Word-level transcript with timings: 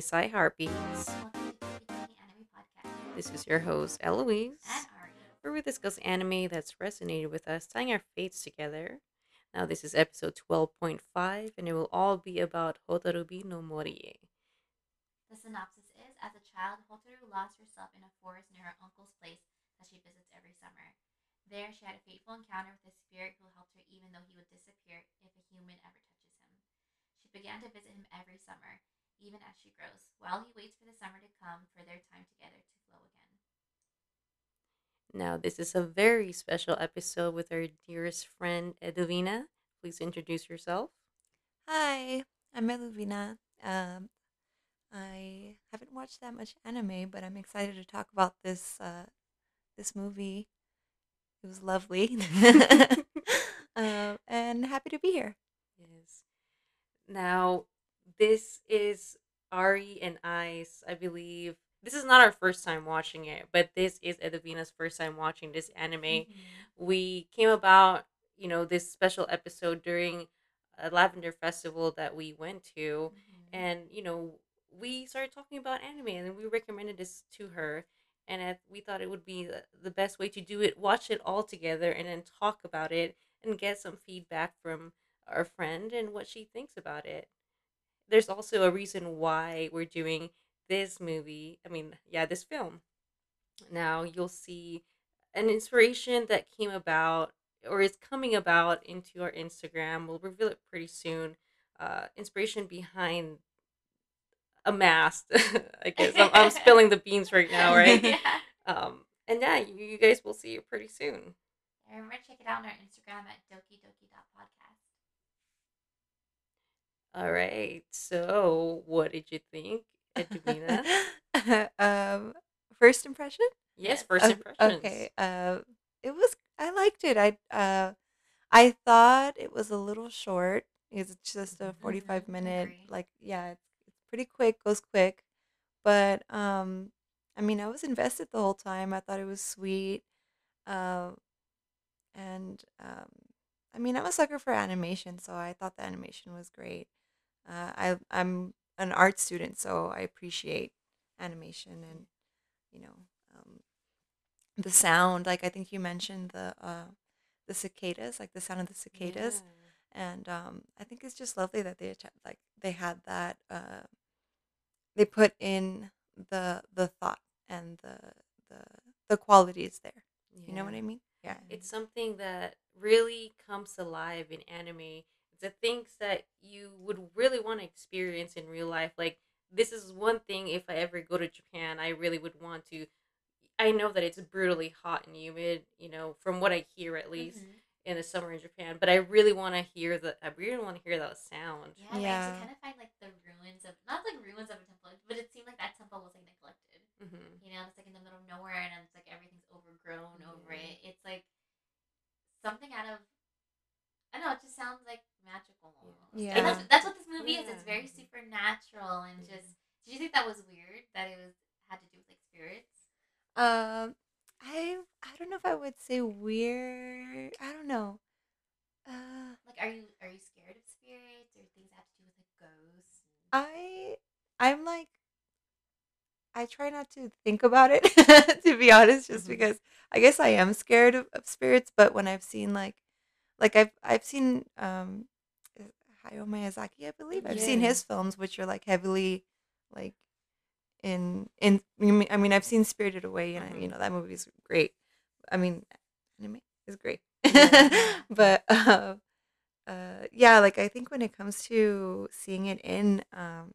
Sai 0.00 0.28
Heartbeats. 0.28 1.10
This 3.16 3.30
is 3.30 3.46
your 3.46 3.60
host, 3.60 3.98
Eloise, 4.02 4.86
where 5.40 5.52
we 5.52 5.62
discuss 5.62 5.98
anime 5.98 6.48
that's 6.48 6.74
resonated 6.74 7.30
with 7.30 7.48
us, 7.48 7.66
tying 7.66 7.90
our 7.92 8.02
fates 8.14 8.42
together. 8.42 9.00
Now, 9.54 9.66
this 9.66 9.84
is 9.84 9.94
episode 9.94 10.36
12.5, 10.36 11.52
and 11.58 11.68
it 11.68 11.72
will 11.72 11.88
all 11.92 12.18
be 12.18 12.38
about 12.40 12.78
Hotarubi 12.88 13.44
no 13.44 13.62
Morie. 13.62 14.20
The 15.30 15.36
synopsis 15.36 15.92
is 15.94 16.14
As 16.22 16.34
a 16.34 16.42
child, 16.42 16.80
Hotaru 16.90 17.30
lost 17.30 17.58
herself 17.60 17.90
in 17.94 18.02
a 18.02 18.10
forest 18.22 18.50
near 18.50 18.64
her 18.64 18.76
uncle's 18.82 19.14
place 19.22 19.38
that 19.78 19.86
she 19.86 20.02
visits 20.02 20.30
every 20.34 20.52
summer. 20.58 20.94
There, 21.46 21.70
she 21.70 21.84
had 21.86 21.94
a 21.94 22.02
fateful 22.02 22.34
encounter 22.34 22.74
with 22.74 22.90
a 22.90 22.96
spirit 23.06 23.38
who 23.38 23.46
helped 23.54 23.76
her 23.78 23.84
even 23.88 24.10
though 24.10 24.24
he 24.26 24.34
would 24.34 24.50
disappear 24.50 25.04
if 25.22 25.30
a 25.36 25.42
human 25.52 25.78
ever 25.86 26.00
touches 26.10 26.42
him. 26.50 26.58
She 27.22 27.28
began 27.30 27.62
to 27.62 27.70
visit 27.70 27.94
him 27.94 28.06
every 28.10 28.38
summer, 28.42 28.82
even 29.20 29.40
as 29.44 29.56
she 29.62 29.72
grows, 29.76 30.06
while 30.18 30.44
he 30.44 30.52
waits 30.56 30.76
for 30.78 30.84
the 30.86 30.96
summer 30.96 31.18
to 31.20 31.30
come 31.42 31.66
for 31.74 31.82
their 31.84 32.02
time 32.12 32.24
together 32.36 32.58
to 32.60 32.76
flow 32.90 33.02
again. 33.04 33.38
Now, 35.12 35.36
this 35.36 35.58
is 35.58 35.74
a 35.74 35.82
very 35.82 36.32
special 36.32 36.76
episode 36.78 37.34
with 37.34 37.52
our 37.52 37.66
dearest 37.86 38.28
friend, 38.38 38.74
Edwina. 38.82 39.48
Please 39.80 40.00
introduce 40.00 40.48
yourself. 40.48 40.90
Hi, 41.68 42.24
I'm 42.54 42.70
Edwina. 42.70 43.38
Um, 43.62 44.08
I 44.92 45.56
haven't 45.72 45.92
watched 45.92 46.20
that 46.20 46.34
much 46.34 46.54
anime, 46.64 47.08
but 47.10 47.24
I'm 47.24 47.36
excited 47.36 47.76
to 47.76 47.84
talk 47.84 48.08
about 48.12 48.34
this 48.42 48.80
uh, 48.80 49.06
this 49.76 49.94
movie. 49.96 50.48
It 51.42 51.46
was 51.46 51.62
lovely, 51.62 52.18
um, 53.76 54.18
and 54.28 54.66
happy 54.66 54.90
to 54.90 54.98
be 54.98 55.12
here. 55.12 55.36
Yes. 55.78 56.24
Now, 57.08 57.66
this 58.18 58.60
is 58.68 59.16
Ari 59.52 59.98
and 60.02 60.18
I's, 60.24 60.82
I 60.88 60.94
believe. 60.94 61.56
This 61.82 61.94
is 61.94 62.04
not 62.04 62.20
our 62.20 62.32
first 62.32 62.64
time 62.64 62.84
watching 62.84 63.26
it, 63.26 63.46
but 63.52 63.70
this 63.76 63.98
is 64.02 64.16
Edwina's 64.20 64.72
first 64.76 64.98
time 64.98 65.16
watching 65.16 65.52
this 65.52 65.70
anime. 65.76 66.02
Mm-hmm. 66.02 66.32
We 66.76 67.28
came 67.34 67.48
about, 67.48 68.06
you 68.36 68.48
know, 68.48 68.64
this 68.64 68.90
special 68.90 69.26
episode 69.30 69.82
during 69.82 70.26
a 70.78 70.90
lavender 70.90 71.32
festival 71.32 71.92
that 71.96 72.14
we 72.16 72.34
went 72.36 72.64
to, 72.76 73.12
and 73.52 73.80
you 73.90 74.02
know, 74.02 74.38
we 74.70 75.06
started 75.06 75.32
talking 75.32 75.58
about 75.58 75.82
anime, 75.82 76.08
and 76.08 76.36
we 76.36 76.46
recommended 76.46 76.96
this 76.96 77.22
to 77.38 77.48
her, 77.48 77.86
and 78.28 78.42
I, 78.42 78.58
we 78.70 78.80
thought 78.80 79.00
it 79.00 79.08
would 79.08 79.24
be 79.24 79.44
the, 79.44 79.62
the 79.82 79.90
best 79.90 80.18
way 80.18 80.28
to 80.28 80.40
do 80.40 80.60
it. 80.60 80.78
Watch 80.78 81.10
it 81.10 81.20
all 81.24 81.42
together, 81.42 81.90
and 81.92 82.06
then 82.06 82.24
talk 82.40 82.58
about 82.64 82.92
it, 82.92 83.16
and 83.44 83.58
get 83.58 83.78
some 83.78 83.96
feedback 84.06 84.54
from 84.62 84.92
our 85.28 85.44
friend 85.44 85.92
and 85.92 86.12
what 86.12 86.28
she 86.28 86.48
thinks 86.52 86.76
about 86.76 87.06
it. 87.06 87.28
There's 88.08 88.28
also 88.28 88.62
a 88.62 88.70
reason 88.70 89.16
why 89.18 89.68
we're 89.72 89.84
doing 89.84 90.30
this 90.68 91.00
movie. 91.00 91.58
I 91.64 91.68
mean, 91.68 91.94
yeah, 92.08 92.26
this 92.26 92.44
film. 92.44 92.80
Now 93.70 94.02
you'll 94.02 94.28
see 94.28 94.82
an 95.34 95.48
inspiration 95.48 96.26
that 96.28 96.50
came 96.50 96.70
about 96.70 97.32
or 97.68 97.80
is 97.80 97.96
coming 97.96 98.34
about 98.34 98.84
into 98.86 99.22
our 99.22 99.32
Instagram. 99.32 100.06
We'll 100.06 100.18
reveal 100.18 100.48
it 100.48 100.58
pretty 100.70 100.86
soon. 100.86 101.36
Uh, 101.78 102.06
inspiration 102.16 102.66
behind 102.66 103.38
a 104.64 104.72
mask. 104.72 105.26
I 105.84 105.90
guess 105.90 106.14
I'm, 106.16 106.30
I'm 106.32 106.50
spilling 106.62 106.88
the 106.88 106.96
beans 106.96 107.32
right 107.32 107.50
now, 107.50 107.74
right? 107.74 108.02
yeah. 108.02 108.16
Um, 108.66 109.04
and 109.28 109.40
yeah, 109.40 109.58
you, 109.58 109.74
you 109.84 109.98
guys 109.98 110.22
will 110.24 110.34
see 110.34 110.54
it 110.54 110.68
pretty 110.68 110.88
soon. 110.88 111.34
Remember 111.88 112.14
to 112.14 112.26
check 112.26 112.38
it 112.40 112.46
out 112.46 112.60
on 112.60 112.66
our 112.66 112.72
Instagram 112.82 113.22
at 113.30 113.38
doki 113.50 113.78
dokidoki.podcast. 113.78 114.65
All 117.16 117.32
right. 117.32 117.84
So, 117.90 118.82
what 118.86 119.12
did 119.12 119.26
you 119.32 119.40
think, 119.52 119.82
Edwina? 120.18 120.88
um, 121.78 122.34
first 122.78 123.06
impression? 123.06 123.46
yes, 123.76 124.02
first 124.02 124.24
O- 124.24 124.30
impressions. 124.30 124.78
Okay. 124.78 125.10
Uh, 125.18 125.60
it 126.02 126.12
was. 126.14 126.36
I 126.58 126.70
liked 126.72 127.04
it. 127.04 127.16
I 127.18 127.38
uh, 127.50 127.94
I 128.52 128.76
thought 128.86 129.34
it 129.38 129.52
was 129.52 129.70
a 129.70 129.78
little 129.78 130.10
short. 130.10 130.66
It's 130.90 131.16
just 131.24 131.60
a 131.60 131.72
Mhm. 131.72 131.80
forty-five 131.80 132.24
Mhm, 132.24 132.32
minute. 132.32 132.70
agree. 132.70 132.86
Like, 132.88 133.08
yeah, 133.20 133.52
it's, 133.52 133.62
it's 133.88 134.00
pretty 134.10 134.26
quick. 134.26 134.62
Goes 134.64 134.80
quick, 134.80 135.24
but 135.84 136.24
um, 136.34 136.92
I 137.36 137.42
mean, 137.42 137.60
I 137.60 137.68
was 137.68 137.84
invested 137.84 138.28
the 138.32 138.40
whole 138.40 138.54
time. 138.54 138.92
I 138.94 139.00
thought 139.00 139.20
it 139.20 139.26
was 139.26 139.42
sweet. 139.42 140.04
Um, 140.66 141.18
and 142.14 142.62
um, 142.80 143.08
I 143.74 143.78
mean, 143.78 143.96
I'm 143.96 144.06
a 144.06 144.12
sucker 144.12 144.38
for 144.38 144.52
animation, 144.52 145.18
so 145.18 145.34
I 145.34 145.54
thought 145.54 145.76
the 145.76 145.84
animation 145.84 146.32
was 146.34 146.48
great. 146.50 146.88
Uh, 147.48 147.72
I 147.76 147.96
I'm 148.10 148.54
an 148.78 148.92
art 148.92 149.18
student, 149.18 149.58
so 149.58 149.88
I 149.94 150.00
appreciate 150.00 150.72
animation 151.20 151.84
and 151.84 152.06
you 152.72 152.80
know 152.80 152.94
um, 153.36 153.60
the 154.56 154.70
sound. 154.70 155.26
Like 155.26 155.44
I 155.44 155.48
think 155.48 155.72
you 155.72 155.80
mentioned 155.80 156.30
the 156.30 156.54
uh, 156.60 156.86
the 157.48 157.54
cicadas, 157.54 158.20
like 158.20 158.32
the 158.32 158.40
sound 158.40 158.60
of 158.60 158.66
the 158.68 158.74
cicadas, 158.74 159.42
and 159.92 160.28
um, 160.28 160.62
I 160.78 160.84
think 160.84 161.04
it's 161.04 161.14
just 161.14 161.36
lovely 161.36 161.62
that 161.62 161.78
they 161.78 161.94
like 162.24 162.38
they 162.60 162.72
had 162.72 163.02
that. 163.06 163.38
Uh, 163.50 163.82
they 164.94 165.04
put 165.04 165.34
in 165.38 165.90
the 166.30 166.62
the 166.72 166.88
thought 166.88 167.20
and 167.48 167.78
the 167.82 167.98
the 168.48 168.62
the 169.08 169.16
qualities 169.16 169.80
there. 169.82 170.04
You 170.46 170.54
know 170.54 170.64
what 170.64 170.74
I 170.74 170.82
mean? 170.82 171.00
Yeah. 171.24 171.36
It's 171.48 171.68
something 171.68 172.16
that 172.18 172.56
really 172.78 173.34
comes 173.46 173.78
alive 173.78 174.26
in 174.30 174.42
anime. 174.42 175.02
The 175.40 175.50
things 175.62 175.88
that 176.00 176.22
you 176.40 176.72
would 176.80 176.98
really 177.14 177.40
want 177.40 177.60
to 177.60 177.66
experience 177.66 178.34
in 178.34 178.48
real 178.48 178.68
life. 178.68 178.92
Like 178.98 179.18
this 179.52 179.72
is 179.72 179.92
one 179.92 180.20
thing. 180.20 180.48
If 180.48 180.64
I 180.68 180.74
ever 180.76 181.00
go 181.00 181.16
to 181.18 181.28
Japan, 181.28 181.78
I 181.78 181.90
really 181.90 182.18
would 182.18 182.40
want 182.40 182.64
to. 182.70 182.86
I 183.58 183.70
know 183.72 183.90
that 183.92 184.02
it's 184.02 184.20
brutally 184.20 184.74
hot 184.82 185.06
and 185.06 185.16
humid. 185.16 185.62
You 185.78 185.88
know, 185.90 186.16
from 186.20 186.40
what 186.40 186.52
I 186.52 186.64
hear 186.76 186.96
at 186.96 187.10
least 187.10 187.40
Mhm. 187.44 187.60
in 187.86 187.96
the 187.96 188.02
summer 188.02 188.32
in 188.32 188.40
Japan. 188.40 188.76
But 188.78 188.88
I 188.88 188.96
really 188.96 189.32
want 189.32 189.54
to 189.54 189.62
hear 189.62 189.98
the. 189.98 190.16
I 190.22 190.28
really 190.36 190.58
want 190.62 190.76
to 190.76 190.82
hear 190.82 190.98
that 190.98 191.18
sound. 191.18 191.74
Yeah, 191.76 191.96
Yeah. 191.96 192.00
yeah. 192.00 192.32
to 192.32 192.38
kind 192.38 192.50
of 192.50 192.58
find 192.58 192.76
like 192.78 192.92
the 193.00 193.12
ruins 193.24 193.64
of 193.64 193.74
not 193.86 194.04
like 194.04 194.20
ruins 194.24 194.50
of 194.50 194.58
a 194.60 194.64
temple, 194.66 194.98
but 195.08 195.16
it 195.18 195.30
seemed 195.32 195.46
like 195.46 195.58
that 195.58 195.76
temple 195.76 196.00
was 196.02 196.14
like 196.14 196.24
neglected. 196.26 196.80
hmm 197.00 197.44
You 197.44 197.52
know, 197.54 197.64
it's 197.68 197.76
like 197.76 197.86
in 197.86 197.92
the 197.94 198.00
middle 198.00 198.18
of 198.18 198.26
nowhere, 198.28 198.54
and 198.60 198.72
it's 198.84 198.94
like 198.94 199.06
everything's 199.08 199.46
overgrown 199.52 200.22
over 200.24 200.52
it. 200.52 200.78
It's 200.82 201.04
like 201.04 201.24
something 202.42 202.72
out 202.72 202.86
of 202.86 202.98
I 204.12 204.18
don't 204.18 204.26
know. 204.26 204.32
It 204.34 204.42
just 204.42 204.56
sounds 204.56 204.80
like 204.86 205.02
magical. 205.26 205.74
Almost. 205.82 206.14
Yeah. 206.14 206.38
and 206.38 206.46
that's, 206.46 206.62
that's 206.70 206.84
what 206.86 206.96
this 206.96 207.08
movie 207.10 207.36
is. 207.36 207.48
It's 207.48 207.64
very 207.66 207.86
supernatural 207.90 209.02
and 209.10 209.20
just. 209.26 209.58
Did 209.84 209.92
you 209.94 209.98
think 209.98 210.12
that 210.14 210.26
was 210.26 210.42
weird 210.50 210.82
that 210.94 211.06
it 211.10 211.18
was 211.18 211.34
had 211.68 211.78
to 211.82 211.86
do 211.92 211.98
with 211.98 212.08
like 212.10 212.22
spirits? 212.26 212.90
Um, 213.36 213.94
I 214.42 214.78
I 215.02 215.10
don't 215.18 215.30
know 215.30 215.36
if 215.36 215.44
I 215.46 215.54
would 215.54 215.78
say 215.78 216.00
weird. 216.00 217.34
I 217.40 217.52
don't 217.52 217.68
know. 217.68 218.00
Uh, 218.88 219.34
Like, 219.46 219.58
are 219.60 219.70
you 219.70 219.84
are 220.02 220.08
you 220.08 220.20
scared 220.20 220.56
of 220.56 220.64
spirits 220.66 221.34
or 221.36 221.44
things 221.54 221.70
that 221.70 221.76
have 221.82 221.90
to 221.90 221.96
do 221.98 222.04
with 222.06 222.16
like 222.18 222.32
ghosts? 222.40 223.02
I 223.32 223.96
I'm 224.40 224.64
like 224.64 224.88
I 226.34 226.46
try 226.46 226.70
not 226.70 226.90
to 226.92 227.10
think 227.24 227.42
about 227.42 227.70
it 227.72 227.82
to 228.44 228.56
be 228.58 228.70
honest, 228.70 229.08
just 229.08 229.26
Mhm. 229.26 229.28
because 229.28 229.58
I 229.92 230.00
guess 230.00 230.20
I 230.20 230.28
am 230.28 230.52
scared 230.54 230.94
of, 230.94 231.06
of 231.12 231.26
spirits. 231.26 231.72
But 231.76 231.94
when 231.94 232.06
I've 232.08 232.22
seen 232.22 232.52
like 232.54 232.76
like 233.38 233.56
I've 233.56 233.70
I've 233.82 234.04
seen 234.04 234.46
um 234.58 235.06
Hayao 236.10 236.26
Miyazaki, 236.26 236.86
I 236.88 236.92
believe 236.92 237.26
I've 237.26 237.40
seen 237.40 237.60
his 237.60 237.82
films, 237.82 238.18
which 238.18 238.38
are 238.38 238.46
like 238.46 238.64
heavily 238.64 239.24
like 239.74 239.94
in 240.82 241.28
in 241.40 241.60
I 242.10 242.16
mean 242.16 242.32
I've 242.32 242.44
seen 242.44 242.64
Spirited 242.64 243.04
Away, 243.04 243.36
and 243.36 243.44
I, 243.44 243.58
you 243.58 243.68
Mhm. 243.68 243.72
know 243.72 243.78
that 243.78 243.92
movie 243.92 244.14
is 244.14 244.28
great. 244.44 244.74
I 245.30 245.36
mean, 245.36 245.64
anime 246.20 246.40
is 246.66 246.76
great, 246.76 247.00
Yeah. 247.24 247.70
but 248.10 248.44
uh, 248.48 248.96
uh, 249.66 250.06
yeah, 250.12 250.40
like 250.40 250.58
I 250.58 250.68
think 250.68 250.90
when 250.90 251.02
it 251.02 251.12
comes 251.16 251.44
to 251.44 252.08
seeing 252.12 252.46
it 252.46 252.60
in 252.62 253.04
um 253.12 253.54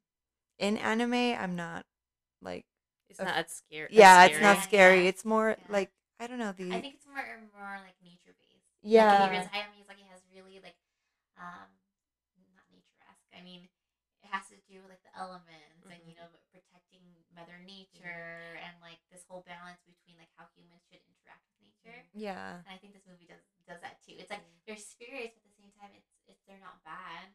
in 0.59 0.77
anime, 0.77 1.13
I'm 1.39 1.55
not 1.55 1.85
like 2.41 2.65
It's 3.09 3.19
Of- 3.19 3.27
not 3.27 3.49
scary. 3.49 3.89
yeah, 3.91 4.25
it's 4.25 4.39
not 4.41 4.63
scary. 4.63 5.03
yeah, 5.03 5.09
It's 5.09 5.25
more 5.25 5.49
yeah. 5.59 5.73
like 5.73 5.91
I 6.19 6.27
don't 6.27 6.39
know 6.39 6.53
the 6.53 6.71
I 6.73 6.81
think 6.81 6.95
it's 6.95 7.05
more 7.07 7.23
more 7.53 7.79
like 7.81 7.95
nature 8.03 8.35
based. 8.39 8.67
Yeah. 8.83 9.11
Like, 9.11 9.51
Hayao 9.51 9.69
Miyazaki 9.73 10.05
has 10.11 10.21
really 10.33 10.59
like, 10.61 10.75
um, 11.37 11.43
not 11.43 11.49
nature 11.51 11.75
esque. 11.75 11.80
I 13.41 13.43
mean, 13.43 13.65
it 14.21 14.29
has 14.29 14.45
to 14.53 14.57
do 14.69 14.85
with 14.85 14.93
like 14.93 15.01
the 15.01 15.15
elements 15.17 15.81
and 15.89 15.97
you 16.05 16.13
Mhm. 16.13 16.21
know 16.21 16.29
protecting 16.53 17.01
Mother 17.33 17.57
Nature 17.65 18.61
and 18.61 18.77
like 18.85 19.01
this 19.09 19.25
whole 19.25 19.41
balance 19.49 19.81
between 19.81 20.17
like 20.21 20.29
how 20.37 20.45
humans 20.53 20.85
should 20.85 21.01
interact 21.09 21.41
with 21.49 21.57
nature. 21.65 22.05
yeah 22.13 22.61
And 22.69 22.73
I 22.73 22.77
think 22.77 22.93
this 22.93 23.07
movie 23.09 23.25
does 23.25 23.41
does 23.65 23.81
that 23.81 23.97
too. 24.05 24.13
It's 24.21 24.29
like 24.29 24.45
they're 24.69 24.77
spirits, 24.77 25.41
but 25.41 25.49
at 25.49 25.57
the 25.57 25.57
same 25.57 25.73
time, 25.81 25.91
it's 25.97 26.13
it's 26.29 26.43
they're 26.45 26.61
not 26.61 26.85
bad. 26.85 27.33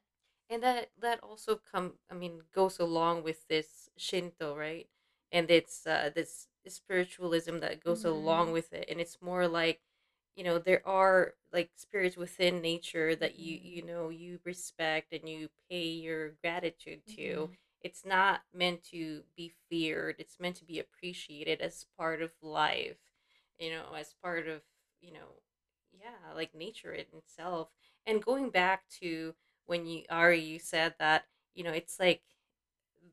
and 0.51 0.63
that 0.63 0.91
that 1.01 1.21
also 1.23 1.57
come 1.73 1.95
i 2.11 2.15
mean 2.15 2.43
goes 2.55 2.79
along 2.79 3.23
with 3.23 3.47
this 3.49 3.89
shinto 3.97 4.55
right 4.57 4.89
and 5.33 5.51
it's 5.51 5.87
uh 5.87 6.11
this 6.15 6.49
spiritualism 6.69 7.59
that 7.59 7.83
goes 7.83 8.05
along 8.05 8.53
with 8.53 8.73
it 8.73 8.87
and 8.89 9.01
it's 9.01 9.19
more 9.21 9.47
like 9.49 9.81
you 10.37 10.45
know 10.45 10.59
there 10.59 10.87
are 10.87 11.35
like 11.53 11.71
spirits 11.77 12.17
within 12.17 12.61
nature 12.63 13.17
that 13.17 13.39
you 13.39 13.59
Mhm. 13.59 13.63
you 13.63 13.83
know 13.83 14.11
you 14.11 14.39
respect 14.45 15.13
and 15.13 15.29
you 15.29 15.49
pay 15.71 15.87
your 15.89 16.31
gratitude 16.43 17.01
to 17.17 17.49
Mhm. 17.49 17.57
it's 17.83 18.05
not 18.05 18.41
meant 18.55 18.83
to 18.83 19.23
be 19.37 19.53
feared. 19.71 20.17
It's 20.19 20.41
meant 20.41 20.57
to 20.57 20.65
be 20.65 20.81
appreciated 20.81 21.61
as 21.61 21.87
part 21.99 22.23
of 22.23 22.33
life, 22.43 22.97
you 23.59 23.71
know, 23.71 23.95
as 23.97 24.15
part 24.23 24.49
of, 24.49 24.63
you 25.01 25.13
know, 25.13 25.41
yeah, 25.93 26.35
like 26.35 26.55
nature 26.55 26.93
in 26.93 27.07
itself. 27.17 27.69
And 28.07 28.23
going 28.25 28.51
back 28.51 28.83
to 29.03 29.35
when 29.67 29.87
you 29.87 30.03
Ari, 30.11 30.41
you 30.41 30.59
said 30.59 30.95
that, 30.99 31.25
you 31.55 31.65
know, 31.65 31.73
it's 31.73 32.01
like 32.01 32.23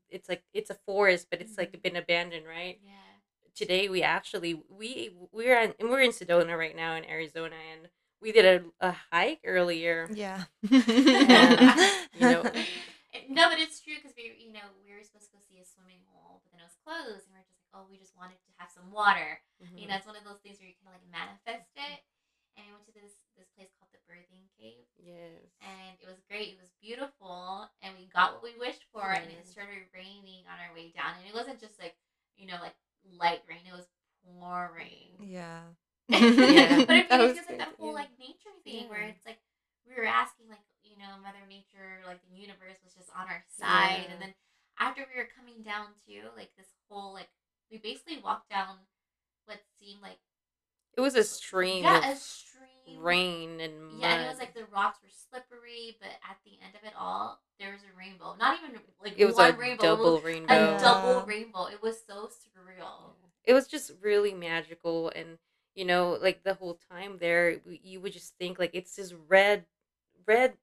it's 0.09 0.29
like 0.29 0.43
it's 0.53 0.69
a 0.69 0.75
forest, 0.85 1.27
but 1.29 1.41
it's 1.41 1.57
like 1.57 1.71
Mhm. 1.71 1.81
been 1.81 1.95
abandoned, 1.95 2.45
right? 2.47 2.79
Yeah. 2.81 3.12
Today 3.55 3.89
we 3.89 4.01
actually 4.01 4.61
we 4.69 5.11
we're 5.31 5.59
in 5.61 5.73
we're 5.81 6.01
in 6.01 6.11
Sedona 6.11 6.57
right 6.57 6.75
now 6.75 6.95
in 6.95 7.05
Arizona 7.05 7.55
and 7.71 7.87
we 8.23 8.31
did 8.31 8.47
a, 8.47 8.87
a 8.87 8.95
hike 9.11 9.43
earlier. 9.45 10.07
Yeah. 10.07 10.47
you 10.63 10.79
know, 12.23 12.41
no, 13.29 13.51
but 13.51 13.59
it's 13.59 13.83
true 13.83 13.99
because 13.99 14.15
we, 14.15 14.31
you 14.39 14.55
know, 14.55 14.63
we 14.79 14.95
were 14.95 15.03
supposed 15.03 15.27
to 15.27 15.35
go 15.35 15.43
see 15.43 15.59
a 15.59 15.67
swimming 15.67 16.01
hole, 16.07 16.39
but 16.39 16.55
then 16.55 16.63
it 16.63 16.71
was 16.71 16.79
closed, 16.87 17.27
and 17.27 17.35
we 17.35 17.43
are 17.43 17.45
just 17.45 17.59
like, 17.59 17.69
oh, 17.75 17.83
we 17.91 17.99
just 17.99 18.15
wanted 18.15 18.39
to 18.39 18.49
have 18.55 18.71
some 18.71 18.87
water. 18.95 19.43
You 19.59 19.67
know, 19.85 19.91
mm-hmm. 19.91 19.99
it's 19.99 20.07
one 20.07 20.15
of 20.15 20.23
those 20.23 20.39
things 20.39 20.57
where 20.63 20.71
you 20.71 20.79
kind 20.79 20.95
of 20.95 21.03
like 21.03 21.11
manifest 21.11 21.75
it. 21.75 21.99
And 22.55 22.69
we 22.69 22.71
went 22.77 22.85
to 22.85 22.95
this 22.95 23.17
this 23.33 23.49
place 23.57 23.73
called 23.75 23.89
the 23.89 24.01
Birthing 24.05 24.45
Cave, 24.55 24.85
Yes. 24.93 25.41
and 25.65 25.97
it 25.97 26.05
was 26.05 26.21
great. 26.29 26.53
It 26.53 26.61
was 26.61 26.69
beautiful, 26.77 27.65
and 27.81 27.97
we 27.97 28.05
got 28.13 28.37
what 28.37 28.45
we 28.45 28.53
wished 28.55 28.85
for. 28.93 29.09
And 29.09 29.25
it 29.25 29.49
started 29.49 29.89
raining 29.89 30.45
on 30.45 30.61
our 30.61 30.69
way 30.71 30.93
down, 30.93 31.17
and 31.17 31.25
it 31.25 31.33
wasn't 31.33 31.57
just 31.57 31.81
like, 31.81 31.97
you 32.37 32.45
know, 32.45 32.61
like 32.61 32.77
light 33.19 33.41
rain. 33.49 33.65
It 33.67 33.73
was 33.75 33.87
pouring. 34.25 35.17
yeah. 35.21 35.61
Yeah. 36.09 36.83
but 36.87 36.95
it 36.95 37.07
really 37.09 37.27
was 37.27 37.33
feels 37.39 37.47
like 37.49 37.57
that 37.59 37.75
whole 37.79 37.89
Yeah. 37.95 38.03
like 38.07 38.19
nature 38.19 38.53
thing 38.63 38.89
where 38.89 39.03
it's 39.03 39.25
like 39.25 39.39
we 39.87 39.95
were 39.95 40.07
asking 40.07 40.47
like 40.49 40.63
you 40.83 40.97
know 40.97 41.15
Mother 41.23 41.43
Nature 41.47 42.03
like 42.05 42.19
the 42.29 42.35
universe 42.35 42.79
was 42.83 42.93
just 42.93 43.09
on 43.15 43.27
our 43.27 43.43
side, 43.47 44.07
Yeah. 44.07 44.13
and 44.13 44.21
then 44.21 44.33
after 44.79 45.05
we 45.07 45.19
were 45.19 45.29
coming 45.31 45.63
down 45.63 45.95
too, 46.05 46.27
like 46.35 46.51
this 46.57 46.71
whole 46.89 47.13
like 47.13 47.29
we 47.71 47.77
basically 47.77 48.19
walked 48.23 48.49
down 48.49 48.77
what 49.45 49.59
seemed 49.79 50.01
like 50.01 50.19
It 50.95 51.01
was 51.01 51.15
a 51.15 51.23
stream 51.23 51.83
yeah 51.83 52.11
a 52.11 52.15
stream 52.15 52.99
rain 53.01 53.59
and 53.61 53.81
mud. 53.83 53.99
yeah, 54.01 54.13
and 54.15 54.23
it 54.25 54.29
was 54.29 54.39
like 54.39 54.53
the 54.53 54.65
rocks 54.73 54.99
were 55.01 55.09
slippery, 55.09 55.97
but 55.99 56.09
at 56.29 56.37
the 56.45 56.51
end 56.63 56.75
of 56.75 56.83
it 56.87 56.93
all, 56.97 57.39
there 57.59 57.71
was 57.71 57.81
a 57.81 57.97
rainbow. 57.97 58.35
Not 58.37 58.57
even 58.63 58.79
like 59.03 59.13
it 59.17 59.25
was 59.25 59.35
one 59.35 59.51
a 59.51 59.57
rainbow, 59.57 59.83
double 59.83 60.17
a 60.17 60.21
rainbow. 60.21 60.77
double 60.79 61.25
rainbow. 61.25 61.65
It 61.65 61.81
was 61.81 61.97
so 62.07 62.27
surreal. 62.27 63.13
It 63.45 63.53
was 63.53 63.67
just 63.67 63.91
really 64.01 64.33
magical, 64.33 65.11
and 65.15 65.37
you 65.75 65.85
know, 65.85 66.17
like 66.21 66.43
the 66.43 66.53
whole 66.53 66.77
time 66.91 67.17
there, 67.19 67.59
you 67.65 67.99
would 68.01 68.13
just 68.13 68.35
think 68.37 68.59
like 68.59 68.71
it's 68.73 68.95
this 68.95 69.13
red, 69.27 69.65
red, 70.27 70.53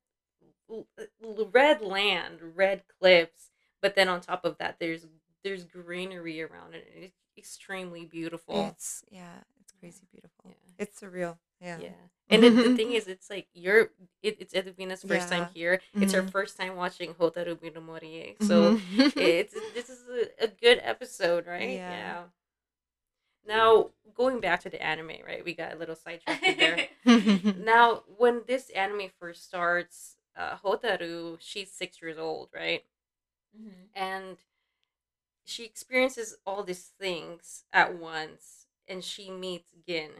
l- 0.70 0.86
l- 1.24 1.48
red 1.52 1.82
land, 1.82 2.38
red 2.54 2.82
cliffs, 3.00 3.50
but 3.82 3.94
then 3.94 4.08
on 4.08 4.20
top 4.20 4.44
of 4.44 4.58
that, 4.58 4.76
there's 4.78 5.06
there's 5.42 5.64
greenery 5.64 6.42
around 6.42 6.74
it, 6.74 6.88
and 6.94 7.04
it's 7.04 7.18
extremely 7.36 8.04
beautiful. 8.04 8.68
It's 8.72 9.02
yeah, 9.10 9.38
it's 9.59 9.59
crazy 9.80 10.06
beautiful. 10.10 10.50
Yeah. 10.50 10.74
It's 10.78 11.00
surreal. 11.00 11.38
Yeah. 11.60 11.78
Yeah. 11.80 11.88
And 12.30 12.44
the, 12.44 12.50
the 12.50 12.76
thing 12.76 12.92
is, 12.92 13.08
it's 13.08 13.28
like 13.28 13.48
you're, 13.54 13.90
it, 14.22 14.36
it's 14.40 14.54
Edwina's 14.54 15.02
first 15.02 15.28
time 15.28 15.40
Yeah. 15.40 15.48
here. 15.54 15.80
It's 15.94 16.12
her 16.12 16.22
Mhm. 16.22 16.30
first 16.30 16.56
time 16.56 16.76
watching 16.76 17.14
Hotarubi 17.14 17.74
no 17.74 17.80
Mori. 17.80 18.36
So 18.40 18.76
Mhm. 18.76 19.12
it's 19.16 19.54
this 19.74 19.90
is 19.90 20.00
a, 20.08 20.44
a 20.44 20.48
good 20.48 20.80
episode, 20.82 21.46
right? 21.46 21.70
Yeah. 21.70 22.24
Now 23.46 23.90
going 24.14 24.40
back 24.40 24.60
to 24.62 24.70
the 24.70 24.82
anime, 24.82 25.12
right? 25.26 25.44
We 25.44 25.54
got 25.54 25.72
a 25.72 25.76
little 25.76 25.96
sidetracked 25.96 26.44
there. 26.58 26.88
now, 27.58 28.04
when 28.16 28.42
this 28.46 28.70
anime 28.70 29.10
first 29.18 29.44
starts, 29.44 30.16
uh, 30.36 30.56
Hotaru, 30.58 31.38
she's 31.40 31.72
six 31.72 32.00
years 32.00 32.18
old, 32.18 32.50
right? 32.54 32.84
Mm-hmm. 33.56 33.84
And 33.94 34.36
she 35.44 35.64
experiences 35.64 36.36
all 36.46 36.62
these 36.62 36.92
things 36.98 37.64
at 37.72 37.94
once, 37.96 38.59
and 38.90 39.04
she 39.04 39.30
meets 39.30 39.70
Gin. 39.88 40.10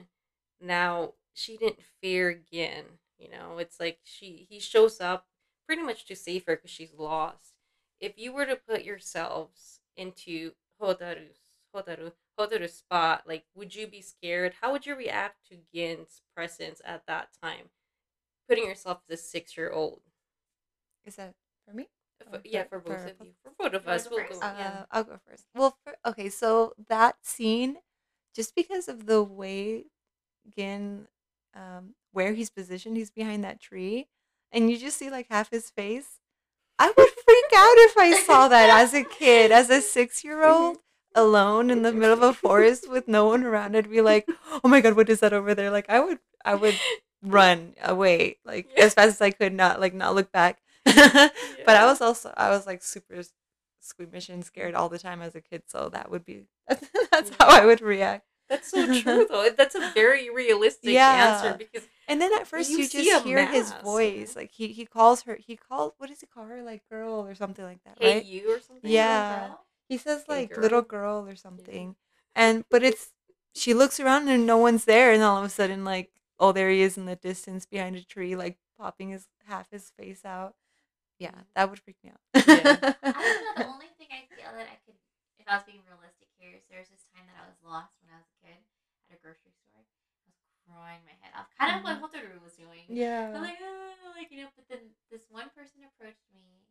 Now, 0.61 1.15
she 1.35 1.59
didn't 1.59 1.81
fear 2.01 2.35
Gin. 2.53 2.85
You 3.19 3.31
know, 3.31 3.59
it's 3.59 3.81
like 3.81 4.01
she 4.05 4.47
he 4.49 4.61
shows 4.61 5.01
up 5.01 5.27
pretty 5.67 5.83
much 5.83 6.07
to 6.07 6.17
save 6.17 6.47
her 6.47 6.57
because 6.57 6.71
she's 6.71 6.95
lost. 6.97 7.55
If 8.01 8.15
you 8.19 8.33
were 8.33 8.47
to 8.47 8.57
put 8.57 8.85
yourselves 8.85 9.81
into 9.97 10.53
Hotaru's 10.81 11.39
Hotaru 11.77 12.13
Hotaru's 12.39 12.75
spot, 12.75 13.25
like, 13.27 13.45
would 13.55 13.75
you 13.75 13.87
be 13.87 14.01
scared? 14.01 14.55
How 14.63 14.73
would 14.73 14.87
you 14.87 14.95
react 14.97 15.47
to 15.51 15.59
Gin's 15.75 16.23
presence 16.35 16.81
at 16.85 17.07
that 17.07 17.29
time? 17.43 17.71
Putting 18.49 18.65
yourself 18.67 19.01
as 19.11 19.21
a 19.21 19.23
six 19.23 19.57
year 19.57 19.71
old. 19.71 20.01
Is 21.05 21.17
that 21.17 21.35
for 21.67 21.75
me? 21.75 21.89
Or 22.33 22.41
Yeah, 22.45 22.65
for- 22.65 22.81
for 22.81 22.91
both 22.91 23.03
for 23.03 23.09
of 23.09 23.27
you. 23.27 23.35
For 23.43 23.53
both 23.59 23.75
of 23.75 23.89
us. 23.89 24.09
We'll 24.11 24.21
go. 24.29 24.41
Uh, 24.41 24.55
yeah. 24.59 24.85
I'll 24.91 25.05
go 25.05 25.19
first. 25.27 25.47
Well, 25.55 25.77
for, 25.85 25.97
okay, 26.07 26.29
so 26.31 26.75
that 26.89 27.25
scene, 27.25 27.79
just 28.35 28.55
because 28.55 28.89
of 28.89 29.07
the 29.07 29.23
way 29.23 29.85
Gin, 30.57 31.07
um, 31.55 31.95
where 32.13 32.33
he's 32.33 32.51
positioned, 32.51 32.97
he's 32.97 33.11
behind 33.11 33.45
that 33.45 33.61
tree, 33.61 34.09
and 34.53 34.71
you 34.71 34.79
just 34.79 34.97
see 34.99 35.11
like 35.11 35.27
half 35.31 35.51
his 35.51 35.71
face. 35.71 36.19
I 36.79 36.87
would 36.89 37.09
freak 37.11 37.45
out 37.57 37.75
if 37.77 37.99
I 37.99 38.23
saw 38.25 38.49
that 38.49 38.71
as 38.71 38.95
a 38.95 39.05
kid, 39.05 39.53
as 39.53 39.71
a 39.71 39.81
six 39.81 40.25
year 40.25 40.45
old, 40.45 40.79
alone 41.15 41.71
in 41.71 41.83
the 41.83 41.93
middle 41.93 42.15
of 42.15 42.23
a 42.23 42.33
forest 42.33 42.91
with 42.91 43.07
no 43.09 43.27
one 43.27 43.45
around. 43.45 43.77
I'd 43.77 43.91
be 43.91 44.01
like, 44.01 44.29
oh 44.65 44.69
my 44.69 44.81
god, 44.81 44.97
what 44.97 45.09
is 45.11 45.21
that 45.21 45.33
over 45.33 45.55
there? 45.55 45.71
Like 45.71 45.87
I 45.91 46.01
would, 46.01 46.19
I 46.45 46.55
would 46.55 46.77
run 47.23 47.75
away 47.83 48.39
like 48.45 48.69
Yeah. 48.77 48.85
as 48.85 48.95
fast 48.95 49.09
as 49.09 49.21
I 49.21 49.31
could, 49.31 49.53
not 49.53 49.81
like 49.81 49.95
not 49.95 50.15
look 50.15 50.33
back. 50.33 50.59
But 50.87 51.77
I 51.77 51.87
was 51.87 52.01
also 52.01 52.33
I 52.37 52.51
was 52.51 52.67
like 52.67 52.83
super 52.83 53.23
squeamish 53.81 54.29
and 54.29 54.45
scared 54.45 54.75
all 54.75 54.89
the 54.89 54.99
time 54.99 55.23
as 55.23 55.35
a 55.35 55.41
kid, 55.41 55.63
so 55.67 55.89
that 55.91 56.11
would 56.11 56.25
be 56.25 56.45
that's 56.69 57.31
how 57.39 57.49
I 57.49 57.65
would 57.67 57.81
react. 57.81 58.27
That's 58.49 58.69
so 58.69 58.85
true, 59.01 59.27
though. 59.31 59.49
That's 59.57 59.75
a 59.77 59.91
very 59.95 60.29
realistic 60.29 60.95
Yeah. 60.95 61.35
answer 61.35 61.55
because 61.57 61.87
And 62.09 62.21
then 62.21 62.33
at 62.35 62.47
first 62.47 62.71
You 62.71 62.79
you, 62.79 62.89
just 62.89 63.25
hear 63.25 63.47
his 63.47 63.73
voice, 63.83 64.35
like 64.37 64.51
he 64.53 64.69
he 64.69 64.85
calls 64.87 65.23
her. 65.23 65.37
He 65.41 65.57
called 65.57 65.93
what 65.99 66.09
does 66.09 66.21
he 66.21 66.27
call 66.27 66.45
her? 66.47 66.63
Like 66.63 66.83
girl 66.91 67.25
or 67.27 67.35
something 67.35 67.65
like 67.65 67.83
that, 67.85 67.97
hey 68.01 68.17
right? 68.17 68.25
you 68.25 68.55
or 68.55 68.61
something. 68.61 68.91
Yeah. 68.91 69.51
He 69.89 69.97
says 69.99 70.25
Hey, 70.29 70.35
like 70.35 70.51
girl. 70.51 70.61
little 70.63 70.83
girl 70.83 71.27
or 71.27 71.37
something, 71.37 71.97
and 72.35 72.65
but 72.71 72.83
it's 72.83 73.13
she 73.55 73.75
looks 73.75 73.99
around 74.01 74.29
and 74.29 74.47
no 74.47 74.57
one's 74.59 74.85
there, 74.85 75.13
and 75.13 75.23
all 75.23 75.39
of 75.39 75.45
a 75.45 75.49
sudden 75.49 75.85
like 75.85 76.11
oh 76.39 76.53
there 76.53 76.71
he 76.71 76.81
is 76.83 76.97
in 76.97 77.07
the 77.07 77.17
distance 77.17 77.67
behind 77.67 77.97
a 77.97 78.03
tree, 78.05 78.35
like 78.37 78.59
popping 78.79 79.11
his 79.11 79.27
half 79.47 79.71
his 79.71 79.91
face 79.99 80.25
out. 80.25 80.55
Yeah, 81.21 81.37
that 81.53 81.69
would 81.69 81.79
freak 81.85 82.01
me 82.01 82.11
out. 82.17 82.23
Yeah. 82.33 82.97
I 83.05 83.13
don't 83.13 83.45
know. 83.45 83.57
The 83.61 83.69
only 83.69 83.93
thing 84.01 84.09
I 84.09 84.25
feel 84.33 84.49
that 84.57 84.67
I 84.73 84.81
could, 84.89 84.97
if 85.37 85.45
I 85.45 85.61
was 85.61 85.69
being 85.69 85.85
realistic 85.85 86.33
here, 86.41 86.57
is 86.57 86.65
there 86.73 86.81
was 86.81 86.89
this 86.89 87.05
time 87.13 87.29
that 87.29 87.37
I 87.37 87.45
was 87.45 87.61
lost 87.61 87.93
when 88.01 88.09
I 88.09 88.19
was 88.25 88.25
a 88.25 88.37
kid 88.41 88.57
at 89.07 89.15
a 89.15 89.21
grocery 89.21 89.53
store. 89.53 89.85
I 89.85 90.33
was 90.33 90.41
crying 90.65 91.05
my 91.05 91.13
head 91.21 91.37
off, 91.37 91.53
kind 91.61 91.77
of 91.77 91.85
like 91.85 92.01
what 92.01 92.17
Hotaru 92.17 92.41
was 92.41 92.57
doing. 92.57 92.89
yeah. 92.89 93.37
I'm 93.37 93.45
like, 93.45 93.61
ah, 93.61 94.17
like 94.17 94.33
you 94.33 94.41
know. 94.41 94.51
But 94.57 94.65
then 94.73 94.97
this 95.13 95.29
one 95.29 95.53
person 95.53 95.85
approached 95.85 96.25
me, 96.33 96.65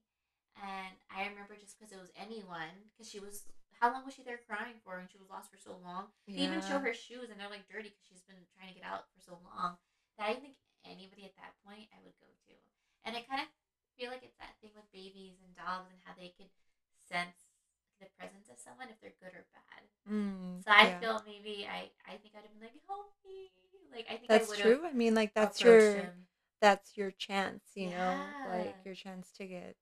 and 0.58 0.98
I 1.13 1.29
remember 1.29 1.53
just 1.53 1.77
because 1.77 1.94
it 1.94 2.01
was 2.01 2.10
anyone, 2.18 2.89
because 2.98 3.06
she 3.06 3.22
was. 3.22 3.46
How 3.77 3.94
long 3.96 4.03
was 4.03 4.12
she 4.12 4.27
there 4.27 4.44
crying 4.44 4.75
for? 4.84 5.00
And 5.00 5.08
she 5.08 5.15
was 5.15 5.32
lost 5.32 5.48
for 5.48 5.56
so 5.56 5.79
long. 5.79 6.12
They 6.27 6.44
even 6.44 6.60
show 6.60 6.84
her 6.84 6.91
shoes, 6.91 7.32
and 7.32 7.39
they're 7.39 7.48
like 7.53 7.63
dirty 7.72 7.96
because 7.96 8.03
she's 8.12 8.25
been 8.27 8.44
trying 8.58 8.74
to 8.74 8.75
get 8.75 8.84
out 8.84 9.08
for 9.15 9.22
so 9.24 9.39
long. 9.46 9.79
That 10.20 10.27
I 10.27 10.36
think 10.36 10.60
anybody 10.84 11.24
at 11.24 11.38
that 11.39 11.56
point 11.63 11.88
I 11.96 12.01
would 12.03 12.18
go 12.20 12.27
to, 12.27 12.53
and 13.08 13.15
I 13.15 13.24
kind 13.24 13.39
of 13.39 13.48
feel 14.00 14.10
like 14.10 14.24
it's 14.24 14.39
that 14.39 14.56
thing 14.63 14.72
with 14.75 14.88
babies 14.96 15.36
and 15.44 15.51
dogs 15.60 15.91
and 15.91 16.00
how 16.08 16.15
they 16.15 16.32
can 16.39 16.48
sense 17.12 17.51
the 18.00 18.08
presence 18.15 18.48
of 18.48 18.56
someone 18.56 18.88
if 18.88 18.96
they're 19.03 19.20
good 19.20 19.36
or 19.36 19.44
bad. 19.51 19.84
Mm, 20.10 20.63
So 20.63 20.72
I 20.72 20.88
yeah. 20.88 21.00
feel 21.00 21.22
maybe 21.27 21.68
I 21.68 21.91
I 22.08 22.18
think 22.18 22.34
I'd 22.36 22.48
have 22.48 22.53
been 22.56 22.63
like 22.63 22.79
help 22.88 23.12
me, 23.27 23.51
like 23.91 24.08
I 24.10 24.15
think 24.18 24.29
that's 24.29 24.51
I 24.53 24.62
true. 24.62 24.79
I 24.88 24.94
mean, 24.94 25.13
like 25.15 25.34
that's 25.34 25.60
approached 25.60 25.94
your 25.94 26.01
him. 26.01 26.27
that's 26.62 26.98
your 26.98 27.12
chance, 27.12 27.63
you 27.75 27.89
know, 27.89 28.15
like 28.46 28.75
your 28.86 28.96
chance 28.96 29.32
to 29.38 29.46
get. 29.46 29.75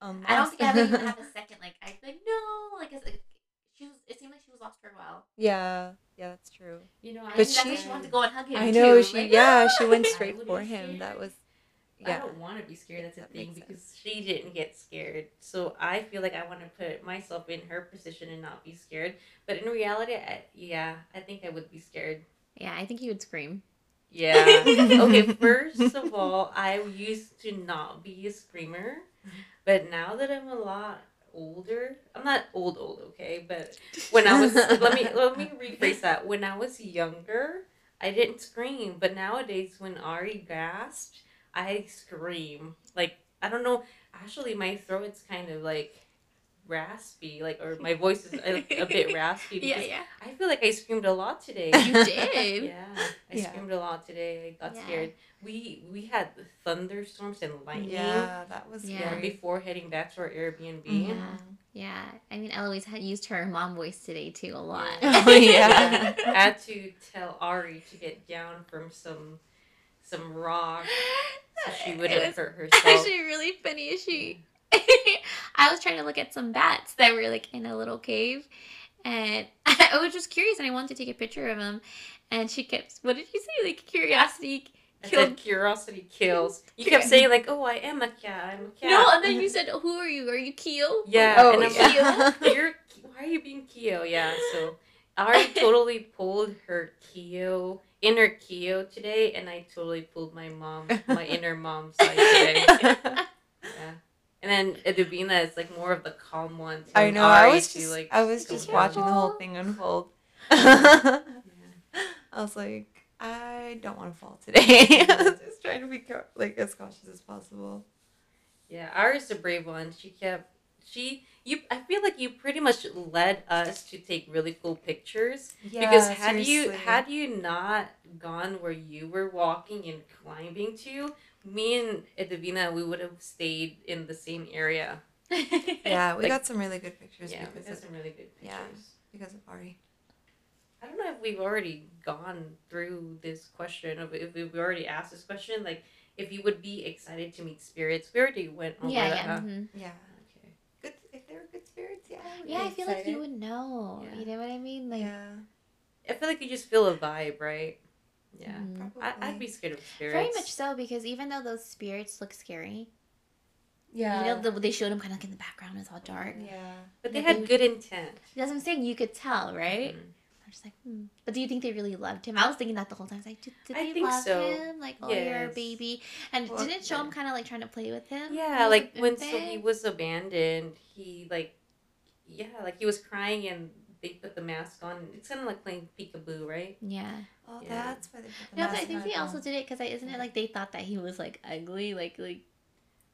Um, 0.00 0.24
I 0.26 0.34
don't 0.36 0.48
think 0.48 0.62
I 0.62 0.72
would 0.72 0.86
even 0.86 1.00
have 1.06 1.18
a 1.18 1.24
second. 1.32 1.58
Like 1.60 1.74
I'd 1.82 2.00
be 2.00 2.06
like 2.08 2.20
no, 2.26 2.78
like 2.78 2.92
it's 2.92 3.04
like 3.04 3.20
she 3.76 3.86
was. 3.86 3.96
It 4.08 4.18
seemed 4.18 4.32
like 4.32 4.40
she 4.44 4.50
was 4.50 4.60
lost 4.60 4.80
for 4.80 4.88
a 4.88 4.96
while. 4.96 5.24
yeah, 5.36 5.92
yeah, 6.16 6.28
that's 6.30 6.50
true. 6.50 6.80
You 7.02 7.14
know, 7.14 7.24
I 7.26 7.32
But 7.36 7.46
think 7.48 7.50
she- 7.50 7.76
she 7.76 7.88
wanted 7.88 8.04
to 8.04 8.08
go 8.10 8.22
and 8.22 8.32
hug 8.32 8.48
him. 8.48 8.58
I 8.58 8.70
know 8.70 8.96
too. 8.96 9.02
she. 9.02 9.22
Like, 9.22 9.32
yeah, 9.32 9.68
she 9.68 9.84
went 9.84 10.06
straight 10.14 10.36
for 10.46 10.60
be 10.60 10.66
him. 10.66 10.98
That 10.98 11.16
scared. 11.16 11.32
Was. 12.04 12.14
I 12.14 12.18
don't 12.18 12.38
want 12.38 12.58
to 12.60 12.64
be 12.64 12.74
scared. 12.74 13.04
That's 13.04 13.16
the 13.16 13.22
That 13.22 13.32
thing 13.32 13.52
because 13.54 13.82
sense. 13.82 14.00
she 14.02 14.22
didn't 14.22 14.54
get 14.54 14.76
scared. 14.76 15.26
So 15.40 15.74
I 15.80 16.02
feel 16.02 16.22
like 16.22 16.34
I 16.34 16.46
want 16.46 16.60
to 16.60 16.68
put 16.82 17.04
myself 17.04 17.48
in 17.48 17.60
her 17.68 17.82
position 17.82 18.28
and 18.28 18.42
not 18.42 18.64
be 18.64 18.74
scared. 18.74 19.14
But 19.46 19.58
in 19.58 19.68
reality, 19.68 20.14
I, 20.14 20.42
yeah, 20.54 20.94
I 21.14 21.20
think 21.20 21.44
I 21.44 21.50
would 21.50 21.70
be 21.70 21.78
scared. 21.78 22.22
Yeah, 22.56 22.74
I 22.76 22.86
think 22.86 23.00
you 23.00 23.08
would 23.08 23.22
scream. 23.22 23.62
Yeah. 24.10 24.62
okay, 24.66 25.22
first 25.22 25.94
of 25.94 26.14
all, 26.14 26.52
I 26.54 26.80
used 26.82 27.40
to 27.42 27.52
not 27.52 28.02
be 28.02 28.26
a 28.26 28.32
screamer, 28.32 28.96
but 29.64 29.90
now 29.90 30.16
that 30.16 30.30
I'm 30.30 30.48
a 30.48 30.54
lot 30.54 31.02
older, 31.32 31.96
I'm 32.14 32.24
not 32.24 32.44
old 32.54 32.76
old, 32.78 33.02
okay? 33.08 33.44
But 33.46 33.78
when 34.10 34.26
I 34.26 34.40
was 34.40 34.54
let 34.80 34.94
me 34.94 35.06
let 35.14 35.36
me 35.38 35.52
rephrase 35.60 36.00
that. 36.00 36.26
When 36.26 36.44
I 36.44 36.56
was 36.56 36.80
younger, 36.80 37.62
I 38.00 38.10
didn't 38.10 38.40
scream, 38.40 38.96
but 38.98 39.14
nowadays 39.14 39.76
when 39.78 39.98
Ari 39.98 40.44
gasped, 40.48 41.20
I 41.54 41.84
scream. 41.88 42.74
Like 42.96 43.16
I 43.42 43.48
don't 43.48 43.62
know, 43.62 43.82
actually 44.14 44.54
my 44.54 44.76
throat's 44.76 45.22
kind 45.28 45.50
of 45.50 45.62
like 45.62 45.94
raspy, 46.66 47.40
like 47.42 47.60
or 47.60 47.76
my 47.80 47.94
voice 47.94 48.24
is 48.26 48.34
a, 48.34 48.58
a 48.82 48.86
bit 48.86 49.12
raspy. 49.14 49.58
yeah, 49.62 49.74
Because 49.76 49.88
yeah. 49.88 50.02
I 50.24 50.30
feel 50.34 50.46
like 50.48 50.62
I 50.64 50.70
screamed 50.70 51.04
a 51.04 51.12
lot 51.12 51.40
today. 51.42 51.72
You 51.74 51.92
did. 52.04 52.64
Yeah, 52.64 52.84
I 52.96 53.36
Yeah. 53.36 53.50
screamed 53.50 53.72
a 53.72 53.78
lot 53.78 54.06
today. 54.06 54.56
I 54.60 54.64
got 54.64 54.76
Yeah. 54.76 54.82
scared. 54.84 55.12
We 55.42 55.84
we 55.92 56.06
had 56.06 56.28
thunderstorms 56.64 57.42
and 57.42 57.52
lightning. 57.66 57.90
Yeah, 57.90 58.44
that 58.48 58.70
was 58.70 58.88
Yeah. 58.88 59.00
yeah, 59.00 59.06
scary. 59.08 59.20
before 59.30 59.60
heading 59.60 59.88
back 59.90 60.14
to 60.14 60.20
our 60.22 60.30
Airbnb. 60.30 60.82
Yeah. 61.08 61.36
Yeah. 61.72 62.04
I 62.30 62.38
mean, 62.38 62.50
Eloise 62.50 62.84
had 62.84 63.00
used 63.02 63.26
her 63.26 63.46
mom 63.46 63.74
voice 63.74 63.98
today 64.04 64.30
too 64.30 64.52
a 64.54 64.58
lot. 64.62 64.88
Yeah. 65.02 65.24
Oh, 65.26 65.30
yeah. 65.32 66.14
I 66.26 66.30
had 66.32 66.58
to 66.62 66.92
tell 67.12 67.36
Ari 67.40 67.82
to 67.90 67.96
get 67.96 68.26
down 68.28 68.64
from 68.68 68.90
some 68.90 69.38
some 70.10 70.32
rock 70.34 70.84
so 71.66 71.72
she 71.84 71.94
wouldn't 71.96 72.26
was 72.26 72.36
hurt 72.36 72.54
herself. 72.56 72.84
Actually, 72.84 73.20
really 73.20 73.52
funny. 73.62 73.88
Is 73.88 74.02
she, 74.02 74.40
I 75.56 75.70
was 75.70 75.80
trying 75.80 75.96
to 75.98 76.02
look 76.02 76.18
at 76.18 76.34
some 76.34 76.52
bats 76.52 76.94
that 76.94 77.12
were 77.14 77.28
like 77.28 77.52
in 77.52 77.66
a 77.66 77.76
little 77.76 77.98
cave, 77.98 78.46
and 79.04 79.46
I 79.66 79.98
was 80.00 80.12
just 80.12 80.30
curious, 80.30 80.58
and 80.58 80.66
I 80.66 80.70
wanted 80.70 80.88
to 80.88 80.94
take 80.94 81.08
a 81.08 81.14
picture 81.18 81.48
of 81.48 81.58
them. 81.58 81.80
And 82.30 82.50
she 82.50 82.62
kept, 82.62 83.00
what 83.02 83.16
did 83.16 83.26
you 83.34 83.40
say? 83.40 83.68
Like 83.68 83.84
curiosity 83.86 84.68
I 85.02 85.08
killed. 85.08 85.28
said 85.30 85.36
curiosity 85.36 86.06
kills. 86.10 86.62
You 86.76 86.84
kept 86.84 87.04
saying 87.04 87.28
like, 87.30 87.46
"Oh, 87.48 87.64
I 87.64 87.74
am 87.74 88.02
a 88.02 88.08
cat. 88.08 88.54
I'm 88.58 88.66
a 88.66 88.68
cat." 88.70 88.90
No, 88.90 89.06
and 89.14 89.24
then 89.24 89.40
you 89.40 89.48
said, 89.48 89.68
"Who 89.68 89.96
are 89.96 90.06
you? 90.08 90.28
Are 90.28 90.36
you 90.36 90.52
Keo?" 90.52 91.02
Yeah, 91.06 91.36
Oh, 91.38 91.52
and 91.54 91.64
I'm 91.64 91.74
yeah. 91.74 92.32
like, 92.40 92.54
"You're 92.54 92.72
why 93.02 93.24
are 93.24 93.26
you 93.26 93.42
being 93.42 93.64
Keo?" 93.66 94.02
Yeah, 94.04 94.32
so 94.52 94.76
Ari 95.16 95.46
totally 95.54 96.00
pulled 96.00 96.54
her 96.66 96.92
Keo 97.00 97.80
inner 98.02 98.28
Keo 98.28 98.84
today, 98.84 99.32
and 99.32 99.48
I 99.48 99.66
totally 99.74 100.02
pulled 100.02 100.34
my 100.34 100.48
mom, 100.48 100.88
my 101.06 101.24
inner 101.26 101.54
mom 101.54 101.92
side 101.92 102.10
today. 102.10 103.16
Yeah, 103.62 103.92
and 104.42 104.50
then 104.50 104.76
Edwina 104.86 105.34
is 105.34 105.54
like 105.54 105.76
more 105.76 105.92
of 105.92 106.02
the 106.02 106.12
calm 106.12 106.56
one. 106.56 106.82
I 106.94 107.10
know. 107.10 107.24
I 107.24 107.48
was 107.48 107.68
to, 107.68 107.78
just, 107.78 107.90
like, 107.90 108.08
I 108.10 108.24
was 108.24 108.46
just 108.46 108.68
down. 108.68 108.74
watching 108.74 109.04
the 109.04 109.12
whole 109.12 109.32
thing 109.32 109.56
unfold. 109.56 110.08
Yeah. 110.50 111.20
I 112.32 112.42
was 112.42 112.56
like, 112.56 112.86
I 113.18 113.80
don't 113.82 113.98
want 113.98 114.14
to 114.14 114.18
fall 114.18 114.38
today. 114.44 114.60
I 114.62 115.04
was 115.08 115.34
mm-hmm. 115.34 115.44
just 115.44 115.62
trying 115.62 115.80
to 115.80 115.88
be 115.88 116.02
like 116.36 116.56
as 116.56 116.74
cautious 116.74 117.08
as 117.12 117.20
possible. 117.20 117.84
Yeah, 118.68 118.88
Ari's 118.94 119.26
the 119.26 119.34
brave 119.34 119.66
one. 119.66 119.92
She 119.98 120.10
kept 120.10 120.48
she 120.84 121.26
you. 121.44 121.58
I 121.70 121.78
feel 121.80 122.02
like 122.02 122.18
you 122.18 122.30
pretty 122.30 122.60
much 122.60 122.86
led 122.94 123.42
us 123.48 123.84
to 123.90 123.98
take 123.98 124.26
really 124.30 124.56
cool 124.62 124.76
pictures. 124.76 125.52
Yeah, 125.62 125.80
because 125.80 126.08
had 126.08 126.44
you 126.46 126.70
had 126.70 127.08
you 127.08 127.36
not 127.40 127.90
gone 128.18 128.54
where 128.60 128.72
you 128.72 129.08
were 129.08 129.28
walking 129.28 129.84
and 129.88 130.02
climbing 130.22 130.76
to, 130.78 131.14
me 131.44 131.78
and 131.80 132.02
Edwina, 132.18 132.70
we 132.72 132.82
would 132.84 133.00
have 133.00 133.20
stayed 133.20 133.78
in 133.86 134.06
the 134.06 134.14
same 134.14 134.46
area. 134.52 135.00
yeah, 135.30 136.16
we 136.16 136.22
like- 136.24 136.28
got 136.28 136.46
some 136.46 136.58
really 136.58 136.78
good 136.78 136.98
pictures 136.98 137.30
Yeah, 137.32 137.40
we 137.40 137.46
because 137.60 137.66
had 137.68 137.76
of, 137.78 137.84
some 137.84 137.92
really 137.94 138.10
good 138.10 138.34
pictures. 138.36 138.50
yeah. 138.50 138.58
because 139.12 139.32
of 139.34 139.40
Ari. 139.48 139.78
I 140.82 140.86
don't 140.86 140.96
know 140.98 141.10
if 141.12 141.20
we've 141.20 141.38
already 141.40 141.90
gone 142.04 142.56
through 142.70 143.18
this 143.22 143.48
question 143.54 143.98
of 143.98 144.14
if 144.14 144.34
we've 144.34 144.54
already 144.56 144.86
asked 144.86 145.10
this 145.12 145.22
question, 145.22 145.62
like 145.62 145.84
if 146.16 146.32
you 146.32 146.42
would 146.42 146.60
be 146.62 146.84
excited 146.84 147.34
to 147.34 147.42
meet 147.42 147.62
spirits. 147.62 148.10
We 148.12 148.20
already 148.20 148.48
went 148.48 148.76
over 148.82 148.90
yeah, 148.92 149.08
that. 149.10 149.16
yeah. 149.16 149.26
huh? 149.34 149.40
mhm. 149.40 149.68
Yeah, 149.74 149.90
Okay. 150.36 150.54
good. 150.82 150.92
If 151.12 151.28
they 151.28 151.34
were 151.34 151.46
good 151.52 151.66
spirits, 151.66 152.06
yeah. 152.30 152.40
would 152.42 152.48
Yeah, 152.50 152.58
be 152.58 152.64
I 152.66 152.70
feel 152.70 152.86
like 152.86 153.06
you 153.06 153.18
would 153.18 153.30
know. 153.40 154.02
Yeah. 154.04 154.18
You 154.18 154.26
know 154.26 154.38
what 154.38 154.50
I 154.50 154.58
mean? 154.58 154.90
Like, 154.90 155.00
yeah, 155.00 155.30
I 156.08 156.12
feel 156.14 156.28
like 156.28 156.40
you 156.42 156.48
just 156.48 156.66
feel 156.66 156.86
a 156.86 156.96
vibe, 156.96 157.40
right? 157.40 157.78
Yeah. 158.38 158.52
mhm. 158.52 158.76
probably. 158.92 159.02
I, 159.02 159.28
I'd 159.28 159.38
be 159.38 159.48
scared 159.48 159.74
of 159.74 159.80
spirits. 159.96 160.14
very 160.14 160.30
much 160.34 160.52
so 160.52 160.74
because 160.74 161.04
even 161.04 161.28
though 161.28 161.42
those 161.42 161.64
spirits 161.64 162.20
look 162.20 162.32
scary, 162.32 162.88
yeah, 163.92 164.20
you 164.20 164.26
know, 164.26 164.40
the, 164.40 164.60
they 164.60 164.70
showed 164.70 164.90
them 164.92 165.00
kind 165.00 165.12
of 165.12 165.18
like 165.18 165.24
in 165.24 165.30
the 165.30 165.36
background, 165.36 165.76
it's 165.78 165.90
all 165.92 166.00
dark. 166.04 166.36
yeah. 166.40 166.74
But 167.02 167.12
they 167.12 167.20
Yeah, 167.20 167.26
had 167.28 167.42
they- 167.42 167.46
good 167.46 167.60
intent. 167.60 168.10
That's 168.36 168.48
what 168.48 168.56
I'm 168.56 168.60
saying. 168.60 168.84
You 168.84 168.94
could 168.94 169.14
tell, 169.14 169.54
right? 169.54 169.94
Mhm. 169.96 170.00
I'm 170.44 170.52
just 170.52 170.64
like, 170.64 170.74
hmm. 170.84 171.04
But 171.24 171.34
do 171.34 171.40
you 171.40 171.46
think 171.48 171.62
they 171.62 171.72
really 171.72 171.94
loved 171.96 172.26
him? 172.26 172.36
I 172.38 172.46
was 172.48 172.56
thinking 172.56 172.74
that 172.76 172.88
the 172.88 172.94
whole 172.96 173.06
time. 173.06 173.16
I 173.16 173.18
was 173.18 173.26
like, 173.26 173.40
did, 173.40 173.52
did 173.66 173.76
I 173.76 173.84
they 173.86 173.92
think 173.92 174.06
love 174.08 174.24
so. 174.24 174.42
him? 174.50 174.80
Like, 174.80 174.96
oh, 175.02 175.08
you're 175.12 175.44
a 175.44 175.48
baby. 175.48 176.02
And 176.32 176.48
Well, 176.48 176.58
didn't 176.58 176.80
it 176.80 176.84
show 176.86 177.00
him 177.00 177.10
kind 177.10 177.28
of 177.28 177.34
like 177.34 177.44
trying 177.46 177.60
to 177.60 177.68
play 177.68 177.90
with 177.92 178.08
him? 178.08 178.32
Yeah, 178.32 178.66
like 178.68 178.96
when 178.96 179.16
so 179.16 179.26
he 179.26 179.58
was 179.58 179.84
abandoned, 179.84 180.72
he 180.94 181.28
like, 181.30 181.54
yeah, 182.30 182.46
like 182.62 182.78
he 182.78 182.86
was 182.86 182.98
crying 182.98 183.48
and 183.48 183.70
they 184.02 184.10
put 184.10 184.34
the 184.34 184.40
mask 184.42 184.82
on. 184.82 185.08
It's 185.14 185.28
kind 185.28 185.40
of 185.40 185.46
like 185.46 185.62
playing 185.62 185.88
peekaboo, 185.98 186.46
right? 186.46 186.76
Yeah. 186.80 187.12
Oh, 187.48 187.60
Yeah. 187.62 187.68
that's 187.94 188.08
why 188.12 188.20
they 188.20 188.28
put 188.28 188.50
the 188.50 188.60
No, 188.60 188.68
but 188.68 188.76
I 188.76 188.84
think 188.84 189.02
on 189.02 189.08
they 189.08 189.14
also 189.14 189.40
did 189.40 189.54
it 189.54 189.66
because 189.68 189.80
isn't 189.86 190.08
it 190.08 190.18
like 190.18 190.34
they 190.34 190.46
thought 190.46 190.72
that 190.72 190.82
he 190.82 190.98
was 190.98 191.18
like 191.18 191.40
ugly, 191.44 191.94
like 191.94 192.14
like 192.18 192.40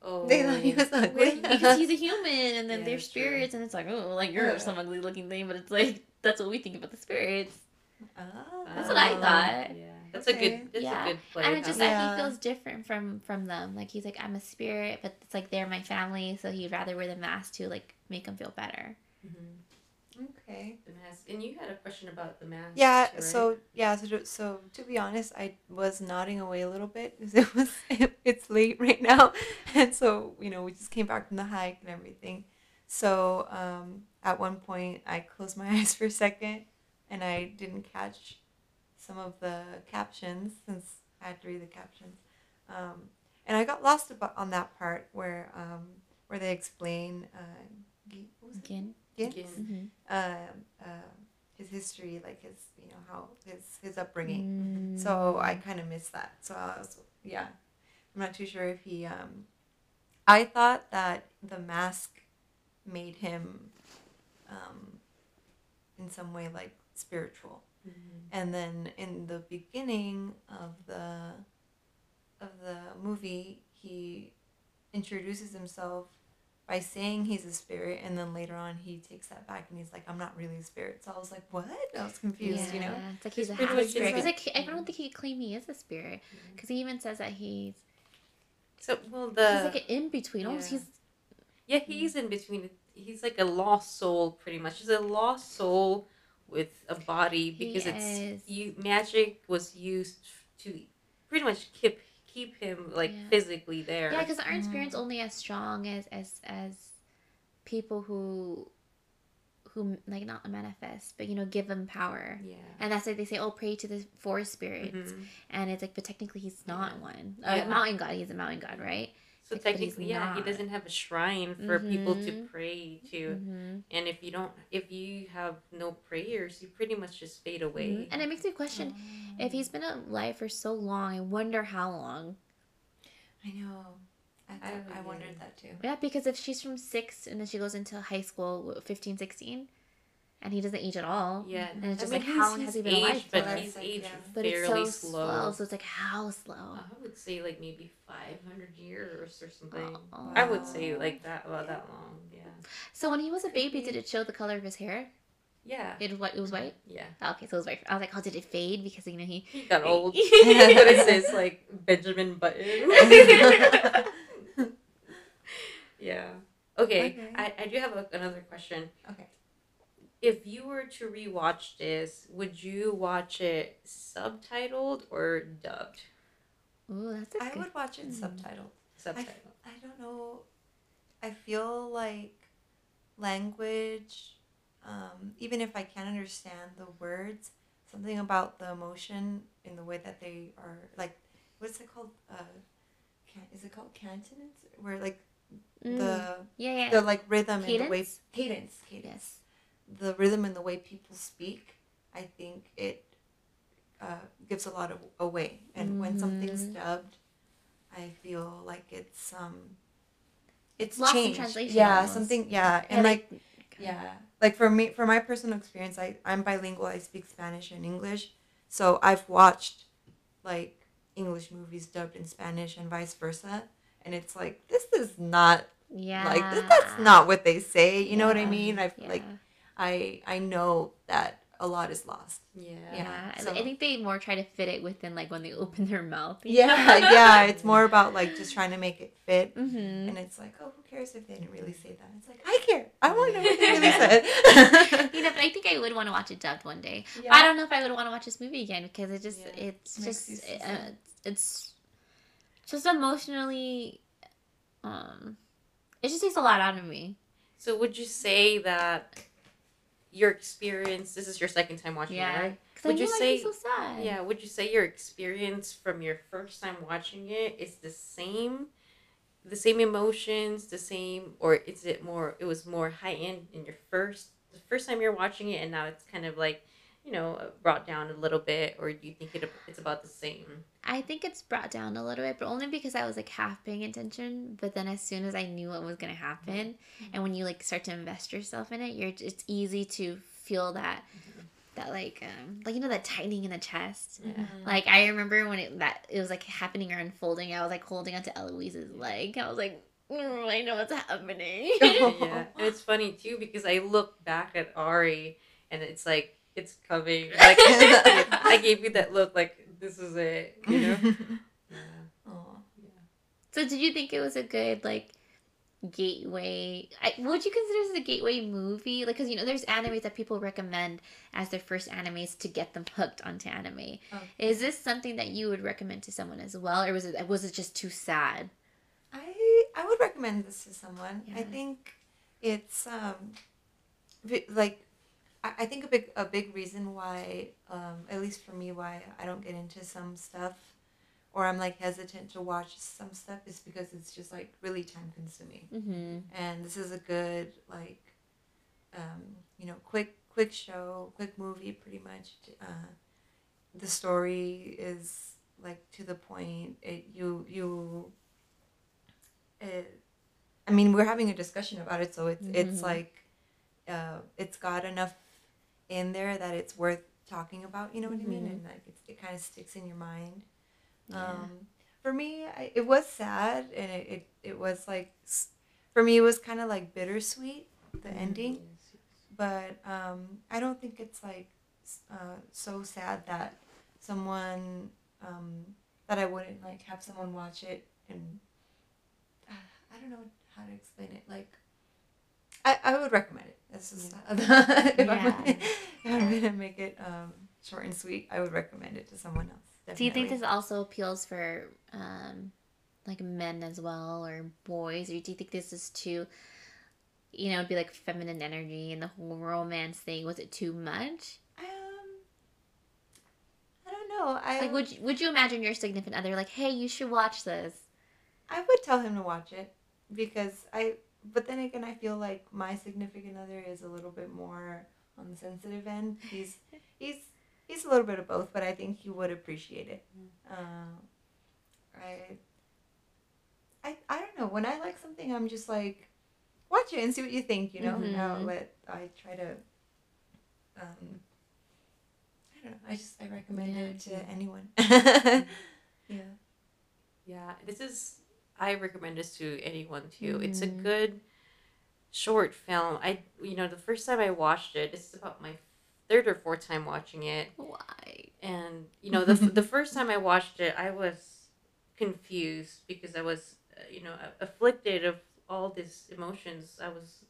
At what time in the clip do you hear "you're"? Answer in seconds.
4.32-4.52, 275.00-275.12, 288.94-289.12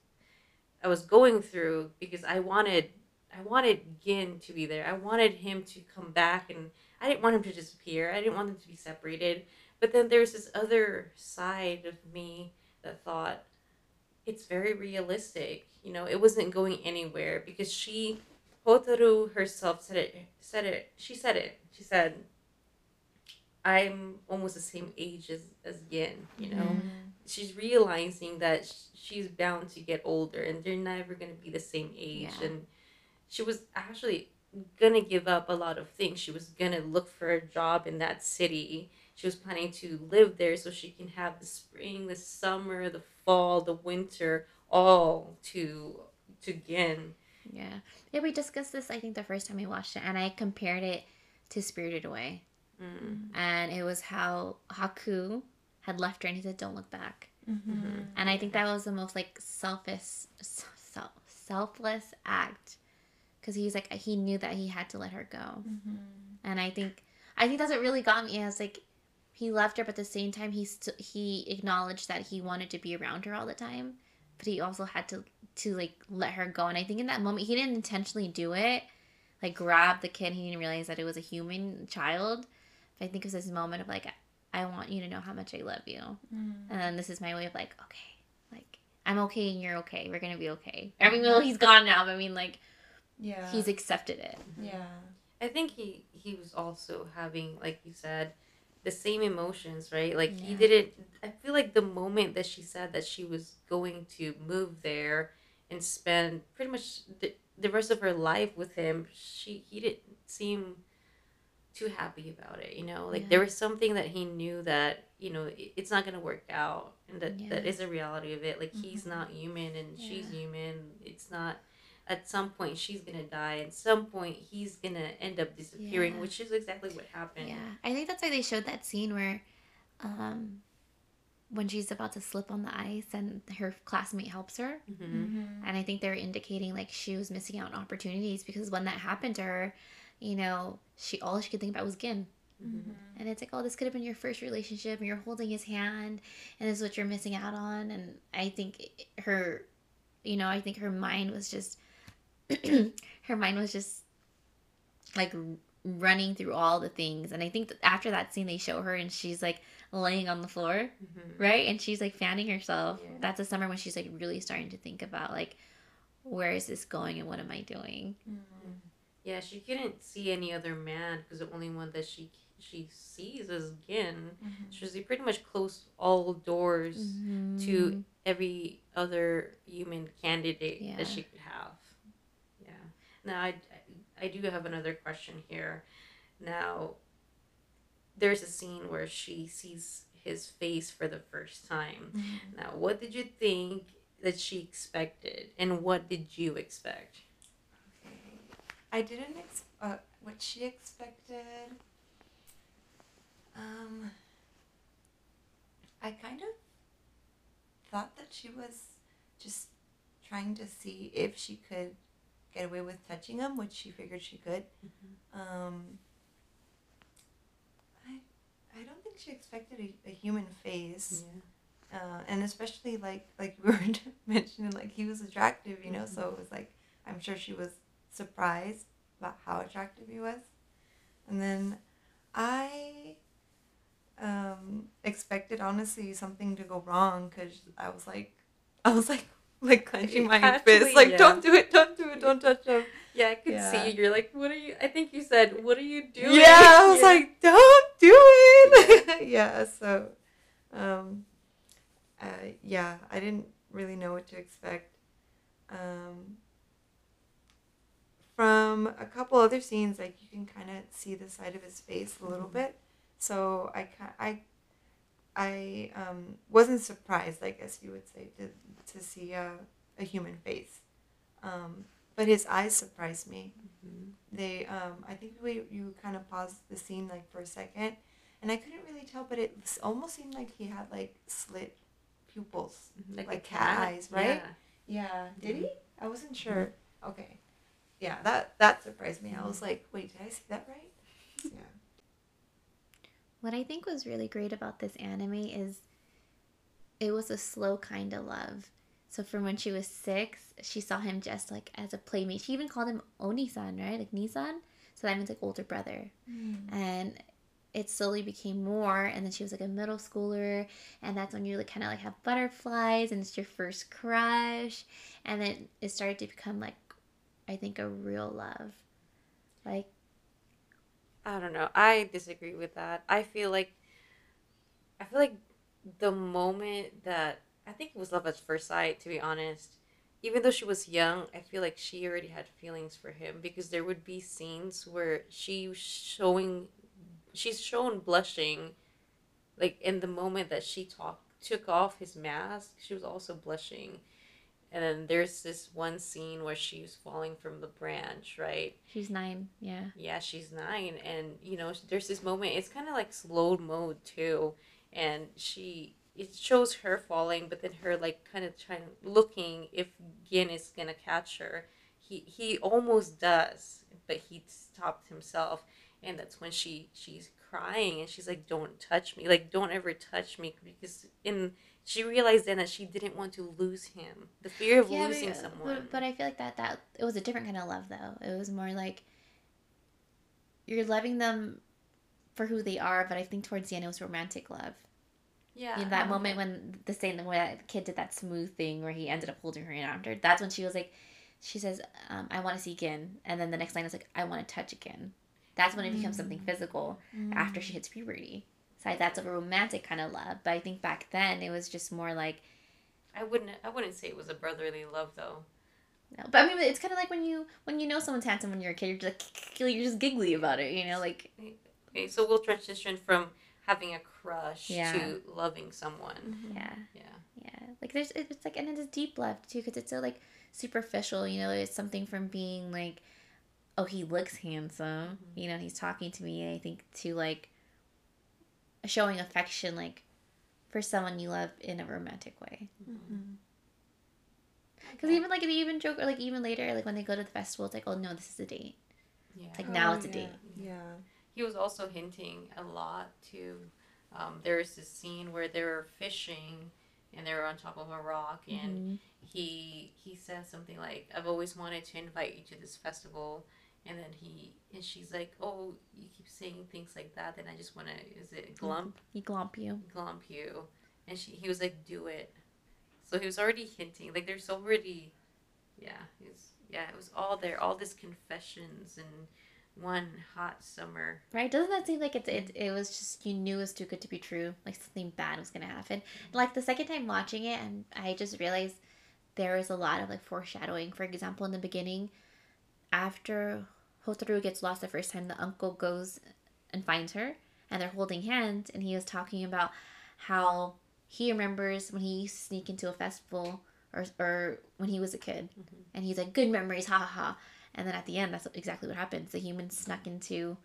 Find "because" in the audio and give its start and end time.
1.98-2.24, 17.44-17.72, 63.40-63.54, 138.42-138.70, 171.22-171.38, 237.28-237.60, 333.42-333.68, 370.64-371.06, 419.58-419.76, 434.92-435.10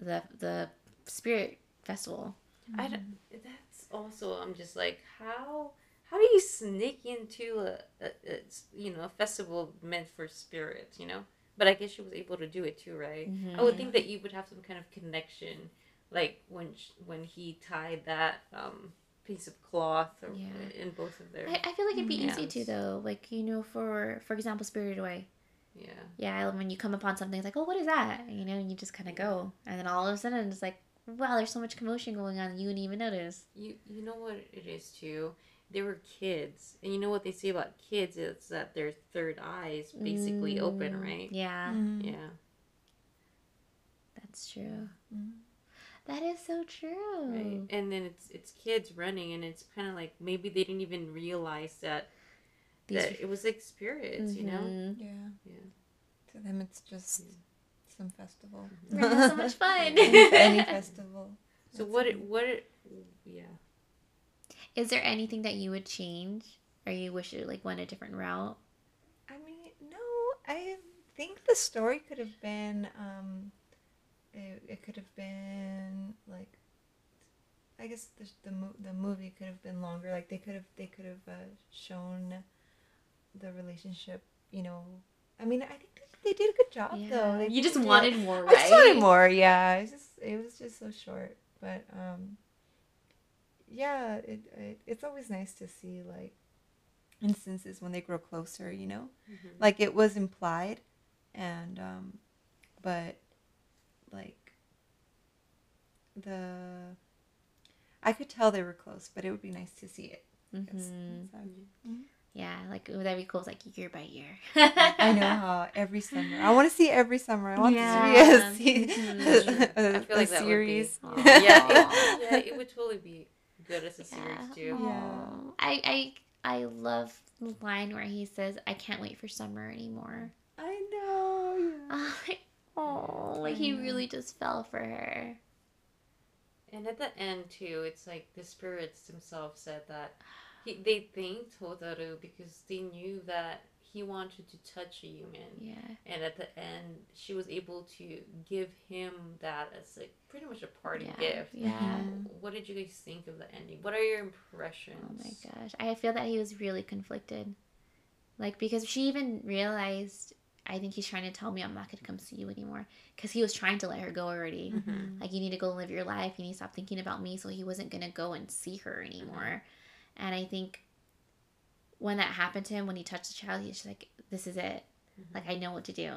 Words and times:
the 0.00 0.22
the 0.38 0.68
spirit 1.06 1.58
festival. 1.84 2.34
i 2.78 2.88
don't 2.88 3.16
that's 3.42 3.86
also 3.92 4.40
i'm 4.40 4.54
just 4.54 4.76
like 4.76 5.00
how 5.18 5.70
how 6.10 6.16
do 6.18 6.22
you 6.24 6.40
sneak 6.40 7.00
into 7.04 7.58
a, 7.58 8.04
a, 8.04 8.08
a 8.28 8.40
you 8.72 8.92
know 8.92 9.02
a 9.02 9.08
festival 9.08 9.72
meant 9.82 10.08
for 10.08 10.28
spirits 10.28 10.98
you 10.98 11.06
know 11.06 11.24
but 11.58 11.66
i 11.68 11.74
guess 11.74 11.90
she 11.90 12.02
was 12.02 12.12
able 12.12 12.36
to 12.36 12.46
do 12.46 12.64
it 12.64 12.78
too 12.78 12.96
right 12.96 13.28
Mhm. 13.30 13.58
I 13.58 13.62
would 13.62 13.76
think 13.76 13.92
that 13.92 14.06
you 14.06 14.18
would 14.22 14.32
have 14.32 14.46
some 14.48 14.62
kind 14.62 14.78
of 14.78 14.90
connection, 14.90 15.70
like 16.10 16.42
when 16.48 16.74
sh- 16.74 16.90
when 17.06 17.24
he 17.24 17.58
tied 17.66 18.02
that 18.06 18.36
um, 18.52 18.92
piece 19.24 19.46
of 19.46 19.54
cloth 19.62 20.12
or, 20.22 20.32
Yeah. 20.34 20.82
in 20.82 20.90
both 20.90 21.18
of 21.20 21.32
their 21.32 21.48
I, 21.48 21.60
I 21.64 21.72
feel 21.72 21.86
like 21.86 21.96
it'd 21.96 22.08
be 22.08 22.16
Yeah. 22.16 22.30
easy 22.32 22.46
to 22.46 22.64
though. 22.64 23.00
Like 23.04 23.30
you 23.32 23.42
know, 23.42 23.62
for 23.62 24.20
for 24.26 24.34
example, 24.34 24.64
Spirited 24.64 24.98
Away. 24.98 25.28
yeah. 25.74 26.02
Yeah, 26.16 26.50
when 26.54 26.70
you 26.70 26.76
come 26.76 26.94
upon 26.94 27.16
something, 27.16 27.38
it's 27.38 27.44
like, 27.44 27.56
oh, 27.56 27.64
what 27.64 27.76
is 27.76 27.86
that? 27.86 28.28
You 28.28 28.44
know, 28.44 28.54
and 28.54 28.70
you 28.70 28.76
just 28.76 28.92
kind 28.94 29.08
of 29.08 29.14
go, 29.16 29.52
and 29.66 29.78
then 29.78 29.86
all 29.86 30.06
of 30.06 30.14
a 30.14 30.18
sudden, 30.18 30.48
it's 30.48 30.62
like, 30.62 30.78
wow, 31.06 31.36
there's 31.36 31.50
so 31.50 31.58
much 31.60 31.76
commotion 31.76 32.14
going 32.14 32.38
on, 32.38 32.58
you 32.58 32.66
wouldn't 32.68 32.84
even 32.84 32.98
notice. 32.98 33.46
You 33.54 33.74
you 33.88 34.02
know 34.02 34.14
what 34.16 34.36
it 34.52 34.66
is 34.66 34.90
too. 34.90 35.34
They 35.74 35.82
were 35.82 35.98
kids, 36.20 36.76
and 36.82 36.92
you 36.94 36.98
know 37.00 37.10
what 37.10 37.24
they 37.24 37.32
say 37.32 37.50
about 37.50 37.76
kids 37.90 38.16
is 38.16 38.48
that 38.48 38.74
their 38.74 38.92
third 39.12 39.38
eye 39.42 39.80
is 39.84 39.92
basically 39.92 40.58
open, 40.60 40.94
Mm, 40.94 41.02
right? 41.02 41.28
Yeah, 41.32 41.74
Mm. 41.74 42.04
Yeah. 42.06 42.28
that's 44.14 44.50
true. 44.50 44.88
Mm. 45.14 45.32
That 46.06 46.22
is 46.22 46.38
so 46.46 46.64
true. 46.64 47.28
Right. 47.28 47.60
And 47.70 47.90
then 47.90 48.02
it's 48.04 48.28
it's 48.30 48.52
kids 48.52 48.92
running, 48.92 49.32
and 49.32 49.42
it's 49.44 49.64
kind 49.74 49.88
of 49.88 49.94
like 49.94 50.14
maybe 50.20 50.48
they 50.48 50.64
didn't 50.64 50.80
even 50.82 51.12
realize 51.12 51.76
that 51.82 52.08
These 52.86 53.02
that 53.02 53.20
it 53.20 53.28
was 53.28 53.44
like 53.44 53.60
spirits, 53.60 54.34
you 54.36 54.44
know. 54.44 54.60
Mhm. 54.70 54.96
Yeah. 54.98 55.28
Yeah. 55.44 55.64
To 56.32 56.38
them, 56.40 56.60
it's 56.60 56.80
just 56.82 57.22
some 57.96 58.10
festival. 58.10 58.68
We're 58.90 59.28
so 59.28 59.36
much 59.36 59.54
fun. 59.64 59.98
Any 59.98 60.62
festival. 60.76 61.30
So 61.72 61.78
That's 61.84 61.90
what 61.90 62.06
it. 62.06 62.10
it 62.16 62.20
what 62.20 62.44
it 62.44 62.70
yeah. 63.24 63.42
Is 64.74 64.90
there 64.90 65.02
anything 65.04 65.42
that 65.42 65.54
you 65.54 65.70
would 65.70 65.86
change, 65.86 66.44
or 66.86 66.92
you 66.92 67.12
wish 67.12 67.32
it 67.32 67.46
like 67.46 67.64
went 67.64 67.80
a 67.80 67.86
different 67.86 68.14
route? 68.14 68.56
I 69.28 69.34
mean, 69.44 69.70
no, 69.90 69.98
I 70.48 70.76
think 71.16 71.44
the 71.44 71.54
story 71.54 72.00
could 72.00 72.18
have 72.18 72.40
been 72.42 72.88
um 72.98 73.52
it, 74.32 74.62
it 74.68 74.82
could 74.82 74.96
have 74.96 75.14
been 75.16 76.14
like 76.26 76.58
I 77.78 77.86
guess 77.86 78.08
the 78.18 78.28
the, 78.44 78.52
mo- 78.52 78.74
the 78.82 78.92
movie 78.92 79.32
could 79.36 79.46
have 79.46 79.62
been 79.62 79.80
longer 79.80 80.10
like 80.10 80.28
they 80.28 80.38
could 80.38 80.54
have 80.54 80.64
they 80.76 80.86
could 80.86 81.04
have 81.04 81.22
uh, 81.28 81.46
shown 81.70 82.34
the 83.40 83.52
relationship 83.52 84.22
you 84.50 84.62
know. 84.62 84.82
I 85.40 85.44
mean 85.44 85.62
I 85.62 85.66
think 85.66 85.90
they, 85.94 86.30
they 86.30 86.32
did 86.32 86.54
a 86.54 86.56
good 86.56 86.72
job 86.72 86.98
though. 87.08 87.38
They 87.38 87.48
You 87.48 87.62
just 87.62 87.78
wanted 87.80 88.16
more, 88.18 88.42
right? 88.42 88.56
I 88.56 88.60
just 88.60 88.70
wanted 88.72 89.00
more 89.00 89.28
yeah. 89.28 89.76
It's 89.76 89.92
just 89.92 90.18
it 90.20 90.42
was 90.44 90.58
just 90.58 90.78
so 90.78 90.90
short. 90.90 91.36
But 91.60 91.84
um 91.92 92.36
yeah 93.74 94.16
it, 94.16 94.40
it 94.56 94.80
it's 94.86 95.04
always 95.04 95.28
nice 95.30 95.52
to 95.54 95.66
see 95.68 96.02
like 96.02 96.34
instances 97.22 97.80
when 97.82 97.92
they 97.92 98.00
grow 98.00 98.18
closer 98.18 98.70
you 98.72 98.86
know 98.86 99.08
like 99.60 99.80
it 99.80 99.94
was 99.94 100.16
implied 100.16 100.80
and 101.34 101.78
um 101.78 102.18
but 102.82 103.16
like 104.12 104.52
the 106.16 106.96
i 108.02 108.12
could 108.12 108.28
tell 108.28 108.50
they 108.50 108.62
were 108.62 108.72
close 108.72 109.10
but 109.14 109.24
it 109.24 109.30
would 109.30 109.42
be 109.42 109.50
nice 109.50 109.72
to 109.72 109.88
see 109.88 110.04
it 110.04 110.24
Yes. 110.52 110.92
Mhm. 110.92 111.28
So, 111.32 111.38
Yeah, 112.32 112.56
like 112.70 112.88
ooh, 112.90 113.02
that'd 113.02 113.18
be 113.18 113.24
cool. 113.24 113.40
It's 113.40 113.48
like 113.48 113.76
year 113.76 113.88
by 113.90 114.02
year. 114.02 114.38
i 114.56 115.12
know 115.12 115.22
how 115.44 115.68
every 115.74 116.00
summer 116.00 116.36
i 116.40 116.50
want 116.52 116.68
to 116.70 116.76
see 116.76 116.90
every 116.90 117.18
summer 117.18 117.50
i 117.50 117.58
want 117.58 117.74
Yeah. 117.74 118.50
to 118.52 118.58
be 118.58 118.66
a, 118.86 118.94
Mhm. 118.98 119.76
a, 119.76 119.96
I 119.96 120.00
feel 120.00 120.16
like 120.16 120.28
a 120.28 120.30
that 120.30 120.38
series 120.38 120.98
would 121.02 121.24
be 121.24 121.30
yeah, 121.42 121.88
yeah, 122.22 122.36
it 122.36 122.56
would 122.56 122.68
totally 122.68 122.98
be 122.98 123.28
good 123.66 123.84
as 123.84 123.98
a 123.98 124.04
series 124.04 124.48
too. 124.54 124.78
Yeah. 124.80 125.26
I 125.58 126.12
I 126.44 126.56
I 126.56 126.64
love 126.64 127.12
the 127.40 127.54
line 127.62 127.94
where 127.94 128.02
he 128.02 128.24
says, 128.24 128.58
"I 128.66 128.74
can't 128.74 129.00
wait 129.00 129.18
for 129.18 129.28
summer 129.28 129.70
anymore." 129.70 130.30
i 130.56 130.82
know 130.92 131.56
yeah. 131.90 132.34
oh, 132.76 133.38
like 133.38 133.56
he 133.56 133.72
really 133.72 134.06
just 134.06 134.38
fell 134.38 134.62
for 134.64 134.78
her. 134.78 135.36
And 136.72 136.86
at 136.88 136.98
the 136.98 137.16
end 137.18 137.50
too, 137.50 137.84
it's 137.86 138.06
like 138.06 138.28
the 138.34 138.44
spirits 138.44 139.02
themselves 139.02 139.60
said 139.60 139.82
that 139.88 140.14
he, 140.64 140.82
they 140.84 141.08
thanked 141.14 141.60
Hotaru 141.60 142.20
because 142.20 142.62
they 142.68 142.80
knew 142.80 143.20
that 143.26 143.62
he 143.94 144.02
wanted 144.02 144.48
to 144.48 144.56
touch 144.74 145.04
a 145.04 145.06
human. 145.06 145.52
Yeah. 145.60 145.74
And 146.04 146.20
at 146.22 146.36
the 146.36 146.48
end, 146.58 146.96
she 147.14 147.32
was 147.32 147.48
able 147.48 147.86
to 147.96 148.18
give 148.50 148.68
him 148.88 149.12
that 149.38 149.68
as 149.80 149.96
like 149.96 150.12
pretty 150.28 150.46
much 150.46 150.64
a 150.64 150.66
party 150.66 151.04
Yeah. 151.06 151.16
gift. 151.20 151.54
Yeah. 151.54 152.00
Mhm. 152.00 152.26
What 152.40 152.52
did 152.52 152.68
you 152.68 152.74
guys 152.74 153.00
think 153.04 153.28
of 153.28 153.38
the 153.38 153.48
ending? 153.54 153.78
What 153.82 153.94
are 153.94 154.02
your 154.02 154.18
impressions? 154.18 154.98
Oh 155.00 155.14
my 155.24 155.60
gosh. 155.60 155.70
I 155.78 155.94
feel 155.94 156.12
that 156.12 156.26
he 156.26 156.38
was 156.40 156.60
really 156.60 156.82
conflicted. 156.82 157.54
Like, 158.36 158.58
because 158.58 158.84
she 158.84 159.02
even 159.02 159.40
realized, 159.44 160.32
I 160.66 160.80
think 160.80 160.92
he's 160.94 161.06
trying 161.06 161.22
to 161.22 161.30
tell 161.30 161.52
me 161.52 161.62
I'm 161.62 161.72
not 161.72 161.86
going 161.86 161.98
to 161.98 162.04
come 162.04 162.18
see 162.18 162.34
you 162.34 162.50
anymore. 162.50 162.88
Because 163.14 163.30
he 163.30 163.42
was 163.42 163.52
trying 163.52 163.78
to 163.78 163.86
let 163.86 164.00
her 164.00 164.10
go 164.10 164.26
already. 164.26 164.72
Mhm. 164.72 165.20
Like, 165.20 165.32
you 165.32 165.38
need 165.38 165.50
to 165.50 165.56
go 165.56 165.70
live 165.70 165.88
your 165.88 166.02
life. 166.02 166.32
You 166.36 166.46
need 166.46 166.50
to 166.50 166.56
stop 166.56 166.74
thinking 166.74 166.98
about 166.98 167.22
me. 167.22 167.36
So 167.36 167.48
he 167.48 167.62
wasn't 167.62 167.90
going 167.90 168.02
to 168.02 168.10
go 168.10 168.32
and 168.32 168.50
see 168.50 168.78
her 168.78 169.04
anymore. 169.04 169.62
And 170.16 170.34
I 170.34 170.44
think 170.46 170.84
when 172.04 172.18
that 172.18 172.32
happened 172.42 172.66
to 172.66 172.74
him, 172.74 172.86
when 172.86 172.96
he 172.96 173.02
touched 173.02 173.28
the 173.28 173.34
child, 173.46 173.62
he's 173.62 173.86
like, 173.86 174.08
this 174.30 174.46
is 174.46 174.58
it. 174.58 174.82
Mhm. 175.18 175.34
Like, 175.34 175.48
I 175.48 175.54
know 175.56 175.72
what 175.72 175.84
to 175.84 175.92
do. 175.92 176.10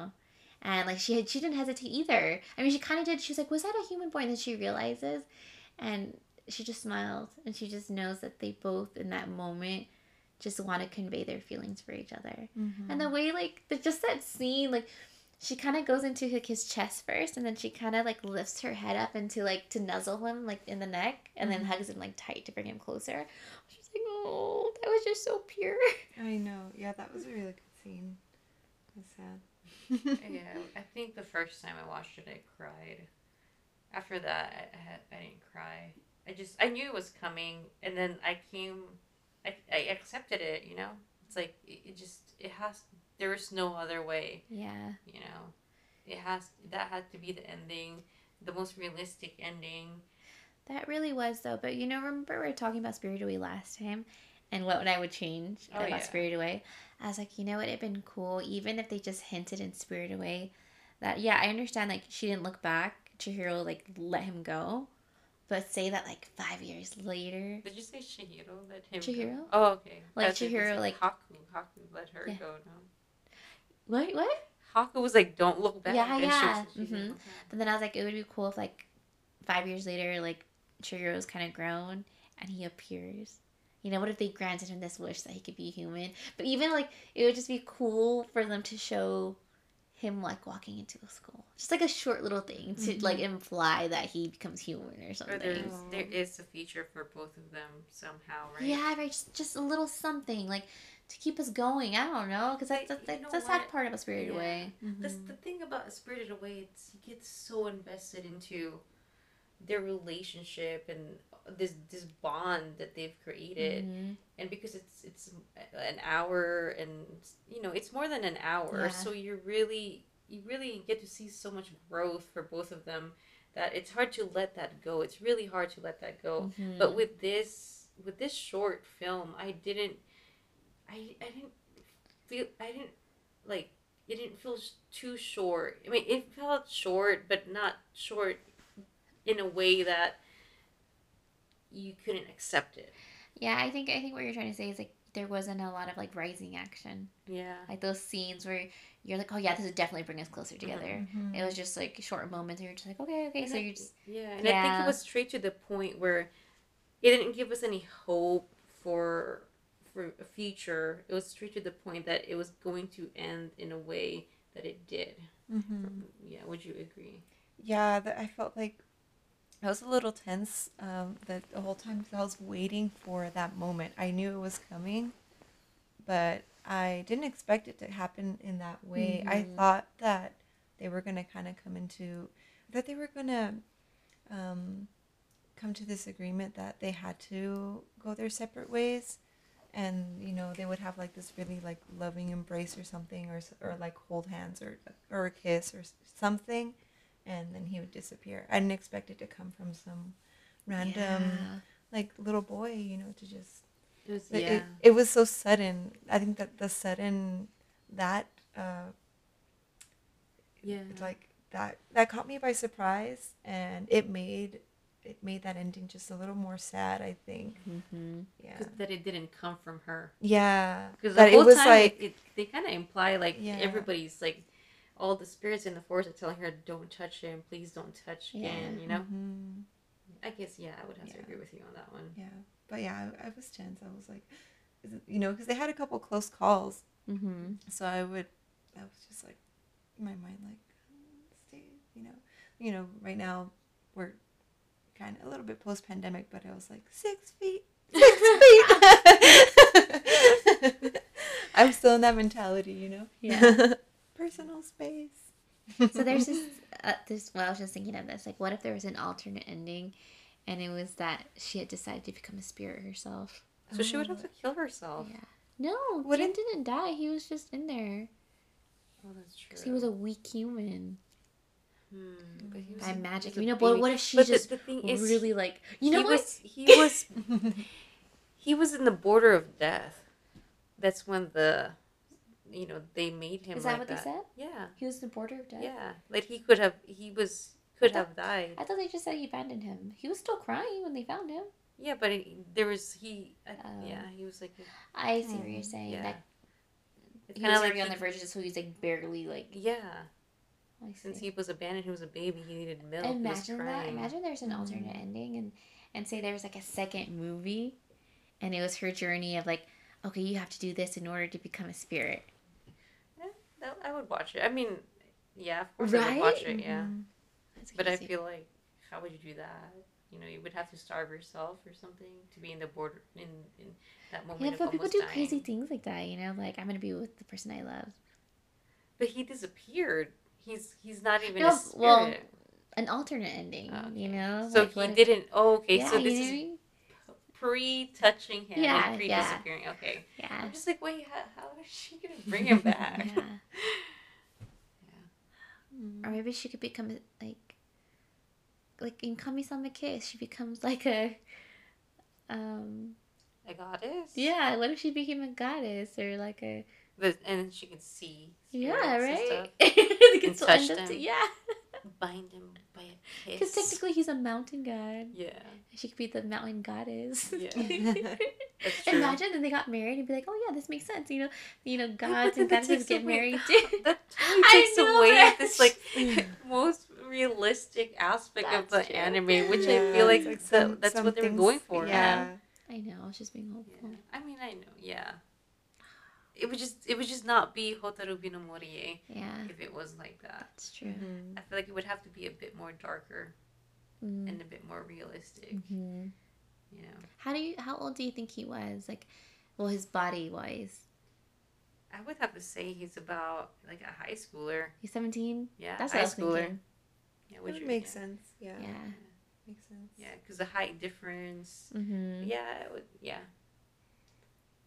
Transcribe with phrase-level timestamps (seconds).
[0.60, 2.40] And like, she had, she didn't hesitate either.
[2.58, 3.22] I mean, she kind of did.
[3.22, 4.18] She was like, was that a human boy?
[4.20, 5.22] And then she realizes.
[5.78, 7.28] And she just smiled.
[7.46, 9.86] And she just knows that they both, in that moment,
[10.40, 12.48] just want to convey their feelings for each other.
[12.58, 12.90] Mhm.
[12.90, 14.88] And the way, like, the, just that scene, like,
[15.40, 18.22] she kind of goes into like, his chest first, and then she kind of like
[18.24, 21.60] lifts her head up into like to nuzzle him like in the neck, and then
[21.62, 21.66] Mhm.
[21.66, 23.24] hugs him like tight to bring him closer.
[23.68, 25.76] She's like, oh, that was just so pure.
[26.20, 28.16] i know yeah that was a really good scene
[28.96, 29.40] it was sad
[29.90, 30.40] yeah,
[30.76, 33.06] I think the first time I watched it, I cried.
[33.92, 35.92] After that, I, I, had, I didn't cry.
[36.26, 38.82] I just I knew it was coming, and then I came,
[39.46, 40.64] I, I accepted it.
[40.64, 40.88] You know,
[41.26, 42.82] it's like it, it just it has.
[43.18, 44.44] There is no other way.
[44.48, 44.92] Yeah.
[45.06, 45.52] You know,
[46.06, 48.02] it has that had to be the ending,
[48.44, 50.02] the most realistic ending.
[50.68, 51.58] That really was though.
[51.60, 54.04] But you know, remember we were talking about Spirit Away last time,
[54.52, 55.98] and what I would change Oh, about yeah.
[56.00, 56.62] Spirit Away.
[57.00, 59.72] I was like, you know what, it'd been cool even if they just hinted in
[59.72, 60.50] Spirit Away
[61.00, 62.96] that yeah, I understand like she didn't look back.
[63.18, 64.86] Chihiro like let him go,
[65.48, 67.60] but say that like five years later.
[67.64, 69.00] Did you say Shihiro let him?
[69.00, 69.36] Chihiro?
[69.36, 69.44] Go?
[69.52, 70.02] Oh, okay.
[70.14, 71.36] Like Chihiro, like- Haku.
[71.54, 72.34] Haku let her Yeah.
[72.34, 72.54] go.
[72.66, 72.72] No.
[73.86, 74.14] What?
[74.14, 74.48] What?
[74.76, 76.64] Haku was like, "Don't look back." Yeah, she was- yeah.
[76.72, 77.16] she didn't Mhm.
[77.48, 78.86] But then I was like, it would be cool if like
[79.46, 80.44] five years later, like
[80.82, 82.04] Chihiro's kind of grown
[82.40, 83.40] and he appears.
[83.88, 86.10] You know, what if they granted him this wish that he could be human?
[86.36, 89.34] But even like it would just be cool for them to show
[89.94, 93.02] him like walking into a school, just like a short little thing to Mhm.
[93.02, 95.38] like imply that he becomes human or Or something.
[95.38, 98.66] there's there is a feature for both of them somehow, right?
[98.68, 99.10] Yeah, right.
[99.10, 100.64] Just, just a little something like
[101.08, 101.96] to keep us going.
[101.96, 103.70] I don't know, because that's, Like, that's, you that's know the sad what?
[103.70, 104.34] part about Spirited Yeah.
[104.34, 104.72] Away.
[104.98, 105.26] That's Mhm.
[105.28, 106.68] the thing about Spirited Away.
[106.70, 108.80] It's you get so invested into
[109.66, 111.18] their relationship and
[111.56, 114.16] this this bond that they've created, Mhm.
[114.38, 115.30] and because it's it's
[115.72, 117.06] an hour and
[117.48, 118.88] you know it's more than an hour, Yeah.
[118.90, 123.14] so you really you really get to see so much growth for both of them
[123.54, 125.00] that it's hard to let that go.
[125.00, 126.52] It's really hard to let that go.
[126.58, 126.78] Mhm.
[126.78, 129.98] But with this with this short film, I didn't
[130.88, 131.52] I I didn't
[132.26, 132.90] feel I didn't
[133.44, 133.70] like
[134.06, 134.58] it didn't feel
[134.90, 135.82] too short.
[135.86, 138.38] I mean, it felt short, but not short
[139.26, 140.20] in a way that
[141.70, 142.92] you couldn't accept it.
[143.38, 145.70] Yeah, I think I think what you're trying to say is like there wasn't a
[145.70, 147.56] lot of like rising action, Yeah.
[147.68, 148.68] like those scenes where
[149.04, 151.06] you're like, oh yeah, this would definitely bring us closer together.
[151.14, 151.34] Mhm.
[151.34, 153.60] It was just like short moments where you're just like, okay, okay, And so I-
[153.60, 156.30] you're just Yeah, and I think it was straight to the point where
[157.02, 158.50] it didn't give us any hope
[158.82, 159.42] for
[159.94, 161.04] for a future.
[161.08, 164.26] It was straight to the point that it was going to end in a way
[164.54, 165.16] that it did.
[165.50, 166.02] Mhm.
[166.22, 167.22] Yeah, would you agree?
[167.56, 168.78] Yeah, that I felt like
[169.62, 173.30] I was a little tense um, that the whole time because I was waiting for
[173.30, 173.92] that moment.
[173.98, 175.12] I knew it was coming,
[176.06, 179.22] but I didn't expect it to happen in that way.
[179.26, 179.56] I Mhm.
[179.56, 180.32] thought that
[180.78, 182.28] they were gonna kind of come into
[182.70, 183.54] that they were gonna
[184.30, 184.88] um,
[185.56, 189.18] come to this agreement that they had to go their separate ways.
[189.74, 193.40] and you know they would have like this really like loving embrace or something, or
[193.62, 194.78] or like hold hands or
[195.10, 195.82] or a kiss or
[196.16, 196.74] something,
[197.28, 198.46] and then he would disappear.
[198.50, 200.14] I didn't expect it to come from some
[200.66, 201.60] random Yeah.
[201.92, 203.64] like little boy, you know, to just
[204.08, 204.38] It was, yeah.
[204.56, 205.92] it, it was so sudden.
[206.08, 207.48] I think that the sudden
[207.92, 208.26] that
[208.56, 208.88] uh
[210.62, 210.82] yeah.
[211.00, 214.60] like that that caught me by surprise and it made
[215.04, 217.60] it made that ending just a little more sad, I think.
[217.68, 218.20] Mm-hmm.
[218.44, 218.58] Yeah.
[218.76, 220.12] that it didn't come from her.
[220.20, 220.88] Yeah.
[221.00, 223.36] Because That the whole it was time, like it, it, they kind of imply like
[223.40, 223.56] Yeah.
[223.60, 224.42] everybody's like,
[224.98, 228.30] all the spirits in the forest are telling her, "Don't touch him, please don't touch
[228.32, 228.48] Yeah.
[228.48, 229.00] again." You know.
[229.10, 229.64] mhm,
[230.22, 232.12] I guess yeah, I would have to agree with you on that one.
[232.16, 232.28] yeah.
[232.68, 233.80] But yeah, I, I was tense.
[233.82, 234.26] I was like
[235.06, 236.82] you know, because they had a couple close calls.
[237.10, 237.54] Mm-hmm.
[237.68, 238.26] So I would
[238.76, 239.38] I was just like
[239.98, 240.58] my mind like
[240.92, 241.62] "Mm, stay,
[241.94, 242.14] you know.
[242.58, 243.50] You know, right now
[243.94, 244.14] we're
[244.98, 248.66] kind of a little bit post pandemic, but I was like six feet, six feet.
[251.54, 253.06] I'm still in that mentality, you know.
[253.20, 253.74] Yeah.
[254.30, 255.90] Personal space.
[255.92, 256.46] So there's this,
[256.84, 257.30] uh, this.
[257.34, 258.24] Well, I was just thinking of this.
[258.26, 259.92] Like, what if there was an alternate ending,
[260.46, 263.42] and it was that she had decided to become a spirit herself?
[263.72, 265.08] So she would have to kill herself.
[265.10, 265.16] Yeah.
[265.58, 266.92] No, Jin Wouldn't- didn't die.
[266.92, 268.08] He was just in there
[269.04, 269.46] Oh, that's true.
[269.50, 270.98] because he was a weak human
[271.92, 272.14] Hmm,
[272.50, 273.34] but he was by a- he magic.
[273.34, 275.60] was You know, but what if she But the- just the, thing is, really like?
[275.80, 276.12] You know he what?
[276.12, 277.06] was he was
[278.36, 280.00] he was in the border of death.
[280.78, 281.72] That's when the,
[282.52, 283.58] you know, they made him.
[283.58, 284.04] Is that like what that.
[284.04, 284.20] they said?
[284.36, 285.60] Yeah, He was the border of death.
[285.62, 285.92] yeah.
[286.10, 286.74] Like he could have.
[286.84, 288.50] He was could I have died.
[288.58, 289.92] I thought they just said he abandoned him.
[289.96, 291.44] He was still crying when they found him.
[291.78, 293.36] Yeah, but it, there was he.
[293.46, 293.86] Uh, Oh.
[293.86, 294.56] yeah, he was like.
[294.94, 295.90] I see what you're saying.
[295.92, 296.02] Yeah.
[296.02, 296.22] That
[297.28, 299.46] It's he kind of like already on the he- verge, so he's like barely like.
[299.52, 299.76] Yeah,
[300.82, 302.42] I since he was abandoned, he was a baby.
[302.46, 303.04] He needed milk.
[303.06, 303.86] he Imagine that.
[303.86, 305.52] Imagine there's an alternate ending, and
[305.94, 307.76] and say there's like a second movie,
[308.40, 309.62] and it was her journey of like,
[310.04, 312.22] okay, you have to do this in order to become a spirit.
[313.84, 314.42] I would watch it.
[314.44, 314.68] I mean,
[315.36, 316.60] yeah, of course I would watch it.
[316.60, 317.04] Yeah, Mhm.
[317.76, 318.48] But I feel like,
[318.90, 319.72] how would you do that?
[320.10, 323.02] You know, you would have to starve yourself or something to be in the border
[323.16, 323.28] in
[323.58, 323.74] in
[324.10, 325.10] that moment yeah, but people do dying.
[325.12, 326.06] crazy things like that.
[326.06, 327.88] You know, like I'm gonna be with the person I love.
[328.98, 330.12] But he disappeared.
[330.44, 332.14] He's he's not even No, well,
[332.76, 333.70] An alternate ending.
[333.74, 334.00] Okay.
[334.00, 335.26] You know, so like, he didn't.
[335.32, 335.78] Oh, okay.
[335.78, 336.57] Yeah, so this know what I is
[337.42, 337.88] mean?
[337.88, 339.22] pre-touching him Yeah, and pre yeah.
[339.22, 339.62] disappearing.
[339.68, 340.04] Okay.
[340.18, 340.28] Yeah.
[340.42, 343.06] I'm just like, wait, how, how is she gonna bring him back?
[343.16, 343.22] Yeah.
[345.76, 346.06] Mhm.
[346.06, 346.88] Or maybe she could become
[347.22, 347.54] like,
[348.80, 351.18] like in Kami-sama Kiss, she becomes like a,
[352.30, 352.92] um,
[353.46, 354.12] A goddess.
[354.14, 354.56] yeah.
[354.56, 356.64] What if she became a goddess or like a,
[356.98, 358.30] But, and she can see.
[358.50, 359.50] yeah, and right?
[360.24, 361.26] And still touch up to- yeah,
[362.00, 362.94] Bind him by a
[363.24, 363.38] kiss.
[363.40, 365.06] because technically he's a mountain god.
[365.12, 365.30] Yeah.
[365.74, 367.32] She could be the mountain goddess.
[367.36, 367.50] Yeah.
[368.62, 368.98] That's true.
[368.98, 371.10] Imagine that they got married and be like, oh yeah, this makes sense.
[371.10, 371.28] You know,
[371.64, 373.66] you know, gods and goddesses get away- married too.
[373.84, 375.38] that totally I takes know, away right?
[375.38, 375.80] this like
[376.48, 378.94] most realistic aspect of the true.
[378.94, 381.58] anime, which I feel like, it's the- some- that's some what they were things- going
[381.60, 381.86] for.
[381.86, 382.28] Yeah.
[382.70, 382.94] I know.
[383.02, 383.54] I was just being Yeah.
[383.54, 383.90] hopeful.
[384.12, 384.72] I mean, I know.
[384.78, 385.12] Yeah.
[386.38, 389.96] It would just it would just not be Hotaru Bino Morie Yeah, if it was
[389.98, 390.50] like that.
[390.54, 390.92] that's true.
[390.94, 391.36] Mhm.
[391.36, 393.34] I feel like it would have to be a bit more darker
[394.04, 394.28] Mm.
[394.28, 395.56] and a bit more realistic.
[395.56, 396.12] Mhm.
[396.70, 397.54] You know, How do you?
[397.58, 398.88] How old do you think he was?
[398.88, 399.06] Like,
[399.56, 400.86] well, his body wise,
[401.92, 404.70] I would have to say he's about like a high schooler.
[404.80, 405.48] he's seventeen.
[405.58, 406.38] Yeah, That's high what I was schooler.
[406.46, 406.60] thinking.
[407.30, 407.88] Yeah, That would would make yeah.
[407.90, 408.22] sense.
[408.38, 408.60] Yeah.
[408.60, 408.84] Yeah.
[409.48, 409.92] Makes sense.
[409.96, 411.72] Yeah, because the height difference.
[411.74, 412.22] Mm-hmm.
[412.28, 412.86] Yeah, it would.
[413.00, 413.18] Yeah.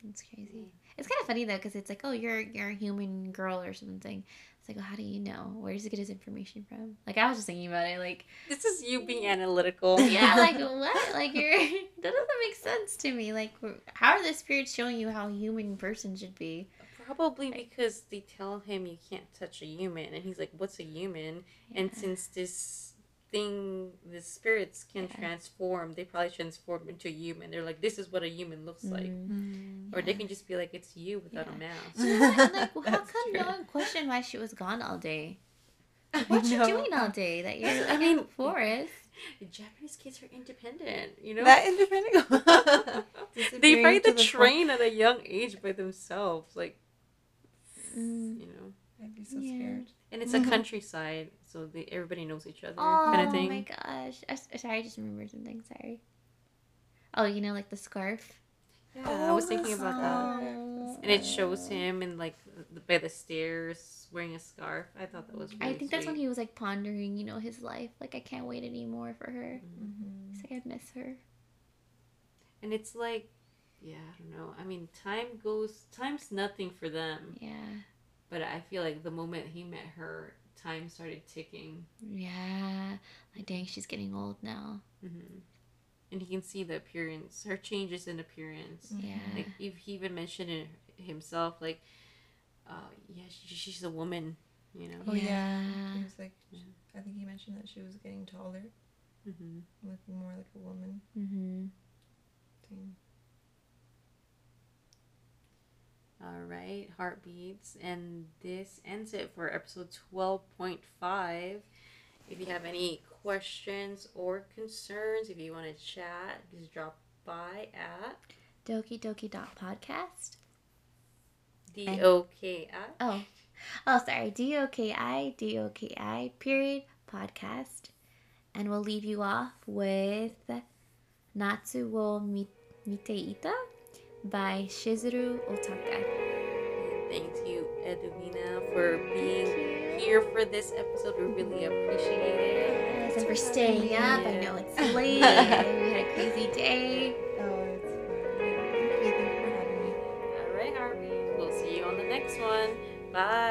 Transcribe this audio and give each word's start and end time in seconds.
It's 0.03 0.24
crazy. 0.24 0.65
It's 0.97 1.07
kind 1.07 1.19
of 1.21 1.27
funny 1.27 1.45
though, 1.45 1.55
because 1.55 1.75
it's 1.75 1.89
like, 1.89 2.01
oh, 2.03 2.11
you're 2.11 2.39
you're 2.39 2.69
a 2.69 2.75
human 2.75 3.31
girl 3.31 3.61
or 3.61 3.73
something. 3.73 4.23
It's 4.59 4.69
like, 4.69 4.77
well, 4.77 4.85
how 4.85 4.95
do 4.95 5.01
you 5.01 5.19
know? 5.19 5.53
Where 5.55 5.73
does 5.73 5.83
he 5.83 5.89
get 5.89 5.97
his 5.97 6.11
information 6.11 6.65
from? 6.69 6.95
Like, 7.07 7.17
I 7.17 7.27
was 7.27 7.37
just 7.37 7.47
thinking 7.47 7.67
about 7.67 7.87
it, 7.87 7.97
like, 7.97 8.25
This 8.47 8.63
is 8.63 8.83
you 8.83 9.03
being 9.07 9.25
analytical. 9.25 9.99
yeah, 10.01 10.35
like 10.35 10.59
what? 10.59 11.13
Like, 11.13 11.33
you're 11.33 11.57
that 11.57 12.03
doesn't 12.03 12.27
make 12.45 12.55
sense 12.55 12.95
to 12.97 13.11
me. 13.11 13.33
Like, 13.33 13.53
how 13.93 14.13
are 14.13 14.23
the 14.23 14.33
spirits 14.33 14.73
showing 14.73 14.97
you 14.97 15.09
how 15.09 15.29
a 15.29 15.31
human 15.31 15.77
person 15.77 16.15
should 16.15 16.35
be? 16.35 16.69
Probably 17.05 17.51
because 17.51 18.03
they 18.11 18.23
tell 18.37 18.59
him 18.59 18.85
you 18.85 18.97
can't 19.09 19.33
touch 19.33 19.61
a 19.63 19.65
human, 19.65 20.13
and 20.13 20.23
he's 20.23 20.37
like, 20.37 20.51
"What's 20.57 20.79
a 20.79 20.83
human?" 20.83 21.43
And 21.75 21.93
since 21.93 22.27
this 22.27 22.90
thing, 23.32 23.91
the 24.11 24.21
spirits 24.21 24.84
can 24.84 25.03
Yeah. 25.03 25.15
transform, 25.15 25.93
they 25.93 26.03
probably 26.03 26.29
transform 26.32 26.89
into 26.89 27.07
a 27.07 27.11
human. 27.11 27.49
They're 27.51 27.63
like, 27.63 27.79
"This 27.82 27.97
is 27.97 28.11
what 28.11 28.23
a 28.23 28.29
human 28.29 28.65
looks 28.65 28.84
like," 28.84 29.07
Mm. 29.09 29.29
Mm. 29.89 29.95
or 29.95 30.01
they 30.01 30.13
can 30.13 30.27
just 30.27 30.47
be 30.47 30.55
like, 30.57 30.73
"It's 30.73 30.95
you 30.97 31.19
without 31.19 31.47
Yeah. 31.47 31.55
a 31.55 31.57
mask." 31.57 31.97
You 31.97 32.19
know 32.19 32.32
what? 32.32 32.53
Like, 32.53 32.75
well, 32.75 32.84
how 32.86 32.91
That's 32.97 33.11
come 33.11 33.32
no 33.34 33.45
one 33.45 33.65
questioned 33.65 34.07
why 34.09 34.21
she 34.21 34.38
was 34.38 34.53
gone 34.53 34.82
all 34.82 34.97
day? 34.97 35.39
I 36.13 36.23
What 36.32 36.43
you 36.45 36.59
doing 36.65 36.93
all 36.93 37.09
day? 37.09 37.41
That 37.41 37.57
you're 37.59 37.69
I 37.88 37.93
I 37.93 37.97
mean- 37.97 38.17
mean, 38.17 38.25
forest. 38.27 38.93
Japanese 39.51 39.95
kids 39.97 40.21
are 40.23 40.29
independent, 40.34 41.11
you 41.21 41.34
know. 41.36 41.43
That 41.45 41.67
independent. 41.67 42.25
they 43.61 43.84
ride 43.84 44.03
the 44.03 44.13
the 44.13 44.23
train 44.23 44.69
at 44.69 44.82
a 44.82 44.89
young 44.89 45.19
age 45.25 45.61
by 45.61 45.71
themselves, 45.73 46.55
like 46.55 46.75
Mm. 47.95 48.39
you 48.41 48.47
know. 48.47 48.73
I'd 49.01 49.15
be 49.15 49.23
so 49.23 49.38
Yeah. 49.39 49.55
scared. 49.57 49.91
And 50.12 50.22
it's 50.22 50.34
a 50.34 50.41
countryside, 50.41 51.30
so 51.45 51.66
they, 51.66 51.86
everybody 51.91 52.26
knows 52.26 52.45
each 52.45 52.64
other, 52.66 52.76
Oh 52.78 53.12
kind 53.14 53.28
of 53.28 53.32
thing. 53.32 53.47
my 53.49 53.62
gosh! 53.62 54.22
I, 54.28 54.36
sorry, 54.57 54.80
I 54.80 54.82
just 54.82 54.97
remembered 54.97 55.30
something. 55.32 55.62
Sorry. 55.62 56.01
Oh, 57.16 57.26
you 57.26 57.39
know, 57.41 57.53
like 57.53 57.70
the 57.70 57.78
scarf. 57.78 58.41
Yeah, 58.95 59.30
I 59.30 59.32
was 59.32 59.45
thinking 59.45 59.74
about 59.74 60.01
that. 60.01 60.43
Oh. 60.43 60.97
and 61.01 61.12
it 61.12 61.26
shows 61.26 61.68
him 61.68 62.01
and 62.01 62.18
like 62.18 62.36
the, 62.74 62.82
by 62.82 62.97
the 62.97 63.07
stairs 63.07 64.07
wearing 64.12 64.36
a 64.36 64.39
scarf. 64.39 64.88
I 64.99 65.05
thought 65.05 65.28
that 65.28 65.38
was. 65.38 65.53
Really 65.53 65.74
I 65.74 65.78
think 65.78 65.91
that's 65.91 66.05
when 66.05 66.16
he 66.16 66.28
was 66.28 66.38
like 66.38 66.55
pondering, 66.55 67.16
you 67.16 67.24
know, 67.24 67.39
his 67.39 67.62
life. 67.62 67.91
Like, 68.01 68.16
I 68.16 68.20
can't 68.20 68.45
wait 68.45 68.64
anymore 68.64 69.16
for 69.18 69.32
her. 69.32 69.62
Mm-hmm. 69.64 70.32
He's 70.34 70.43
like, 70.43 70.62
I 70.66 70.68
miss 70.68 70.91
her. 70.95 71.16
And 72.62 72.74
it's 72.74 72.95
like, 72.95 73.30
yeah, 73.82 73.95
I 73.95 74.22
don't 74.22 74.38
know. 74.38 74.53
I 74.59 74.64
mean, 74.66 74.89
time 75.03 75.39
goes. 75.41 75.86
Time's 75.91 76.32
nothing 76.32 76.70
for 76.72 76.89
them. 76.89 77.38
Yeah. 77.39 77.49
But 78.32 78.41
I 78.41 78.61
feel 78.69 78.82
like 78.82 79.03
the 79.03 79.11
moment 79.11 79.47
he 79.53 79.63
met 79.63 79.86
her, 79.97 80.34
time 80.55 80.89
started 80.89 81.27
ticking. 81.27 81.86
Yeah. 82.01 82.97
Like, 83.36 83.45
dang, 83.45 83.65
she's 83.67 83.86
getting 83.86 84.15
old 84.15 84.38
now. 84.41 84.82
hmm 85.01 85.39
And 86.11 86.21
he 86.21 86.27
can 86.27 86.41
see 86.41 86.63
the 86.63 86.77
appearance, 86.77 87.43
her 87.47 87.57
changes 87.57 88.07
in 88.07 88.19
appearance. 88.19 88.93
Yeah. 88.99 89.19
Like 89.36 89.47
if 89.59 89.77
he 89.77 89.93
even 89.93 90.15
mentioned 90.15 90.49
it 90.49 90.67
himself, 90.97 91.55
like, 91.61 91.82
uh, 92.69 92.89
yeah, 93.13 93.23
she, 93.29 93.55
she's 93.55 93.84
a 93.84 93.89
woman, 93.89 94.38
you 94.73 94.88
know. 94.88 95.03
Oh 95.07 95.13
yeah. 95.13 95.45
Yeah. 95.67 95.93
He 95.97 96.03
was 96.03 96.13
like, 96.17 96.32
Yeah. 96.51 96.59
I 96.97 96.99
think 97.01 97.17
he 97.17 97.25
mentioned 97.25 97.57
that 97.57 97.67
she 97.67 97.82
was 97.82 97.95
getting 97.97 98.25
taller, 98.25 98.63
hmm 99.25 99.59
looking 99.84 100.17
more 100.19 100.34
like 100.38 100.47
a 100.55 100.59
woman. 100.59 101.01
Mm-hmm. 101.17 101.65
Dang. 102.69 102.95
All 106.24 106.43
right, 106.47 106.88
heartbeats, 106.97 107.78
and 107.82 108.26
this 108.43 108.80
ends 108.86 109.13
it 109.15 109.32
for 109.34 109.51
episode 109.51 109.89
twelve 110.11 110.41
point 110.55 110.80
five. 110.99 111.61
If 112.30 112.39
you 112.39 112.45
have 112.45 112.63
any 112.63 113.01
questions 113.24 114.07
or 114.13 114.45
concerns, 114.53 115.30
if 115.30 115.39
you 115.39 115.51
want 115.51 115.65
to 115.65 115.84
chat, 115.84 116.41
just 116.55 116.72
drop 116.72 116.97
by 117.26 117.69
at 117.74 118.17
Doki 118.67 118.99
Doki 118.99 119.32
dot 119.32 119.55
podcast. 119.55 120.38
D 121.74 121.88
O 122.03 122.28
K 122.39 122.67
I. 122.72 122.86
Oh, 122.99 123.24
oh, 123.88 124.01
sorry. 124.05 124.30
D 124.30 124.55
O 124.57 124.67
K 124.67 124.93
I 124.93 125.34
D 125.38 125.57
O 125.57 125.69
K 125.69 125.91
I 125.97 126.32
period 126.38 126.84
podcast, 127.11 127.89
and 128.53 128.69
we'll 128.69 128.82
leave 128.82 129.03
you 129.03 129.24
off 129.24 129.53
with 129.65 130.34
Natsu 131.34 131.88
wo 131.88 132.19
Mi- 132.19 132.47
Miteita 132.88 133.53
by 134.26 134.65
Shizuru 134.69 135.39
Otaka. 135.49 136.03
Thank 137.09 137.45
you, 137.45 137.65
Edwina, 137.86 138.61
for 138.72 138.97
being 139.13 139.99
here 139.99 140.22
for 140.22 140.45
this 140.45 140.72
episode. 140.78 141.15
We 141.17 141.43
really 141.43 141.65
appreciate 141.65 142.19
it. 142.19 143.07
Yes, 143.09 143.17
and 143.17 143.28
for 143.28 143.36
staying 143.36 143.95
up. 143.95 144.26
I 144.26 144.39
know 144.39 144.55
it's 144.55 144.80
late. 144.95 145.22
Oh, 145.24 145.84
we 145.84 145.91
had 145.91 146.05
a 146.07 146.13
crazy 146.13 146.47
day. 146.53 147.15
Oh, 147.39 147.63
it's 147.76 147.91
fine. 147.91 148.38
Thank 149.01 149.05
you. 149.05 149.11
For 149.11 149.49
having 149.57 149.84
me. 149.84 149.93
All 150.39 150.55
right, 150.55 150.76
Harvey. 150.78 151.09
We'll 151.38 151.51
see 151.51 151.78
you 151.78 151.84
on 151.84 151.97
the 151.97 152.03
next 152.03 152.39
one. 152.39 152.69
Bye. 153.11 153.51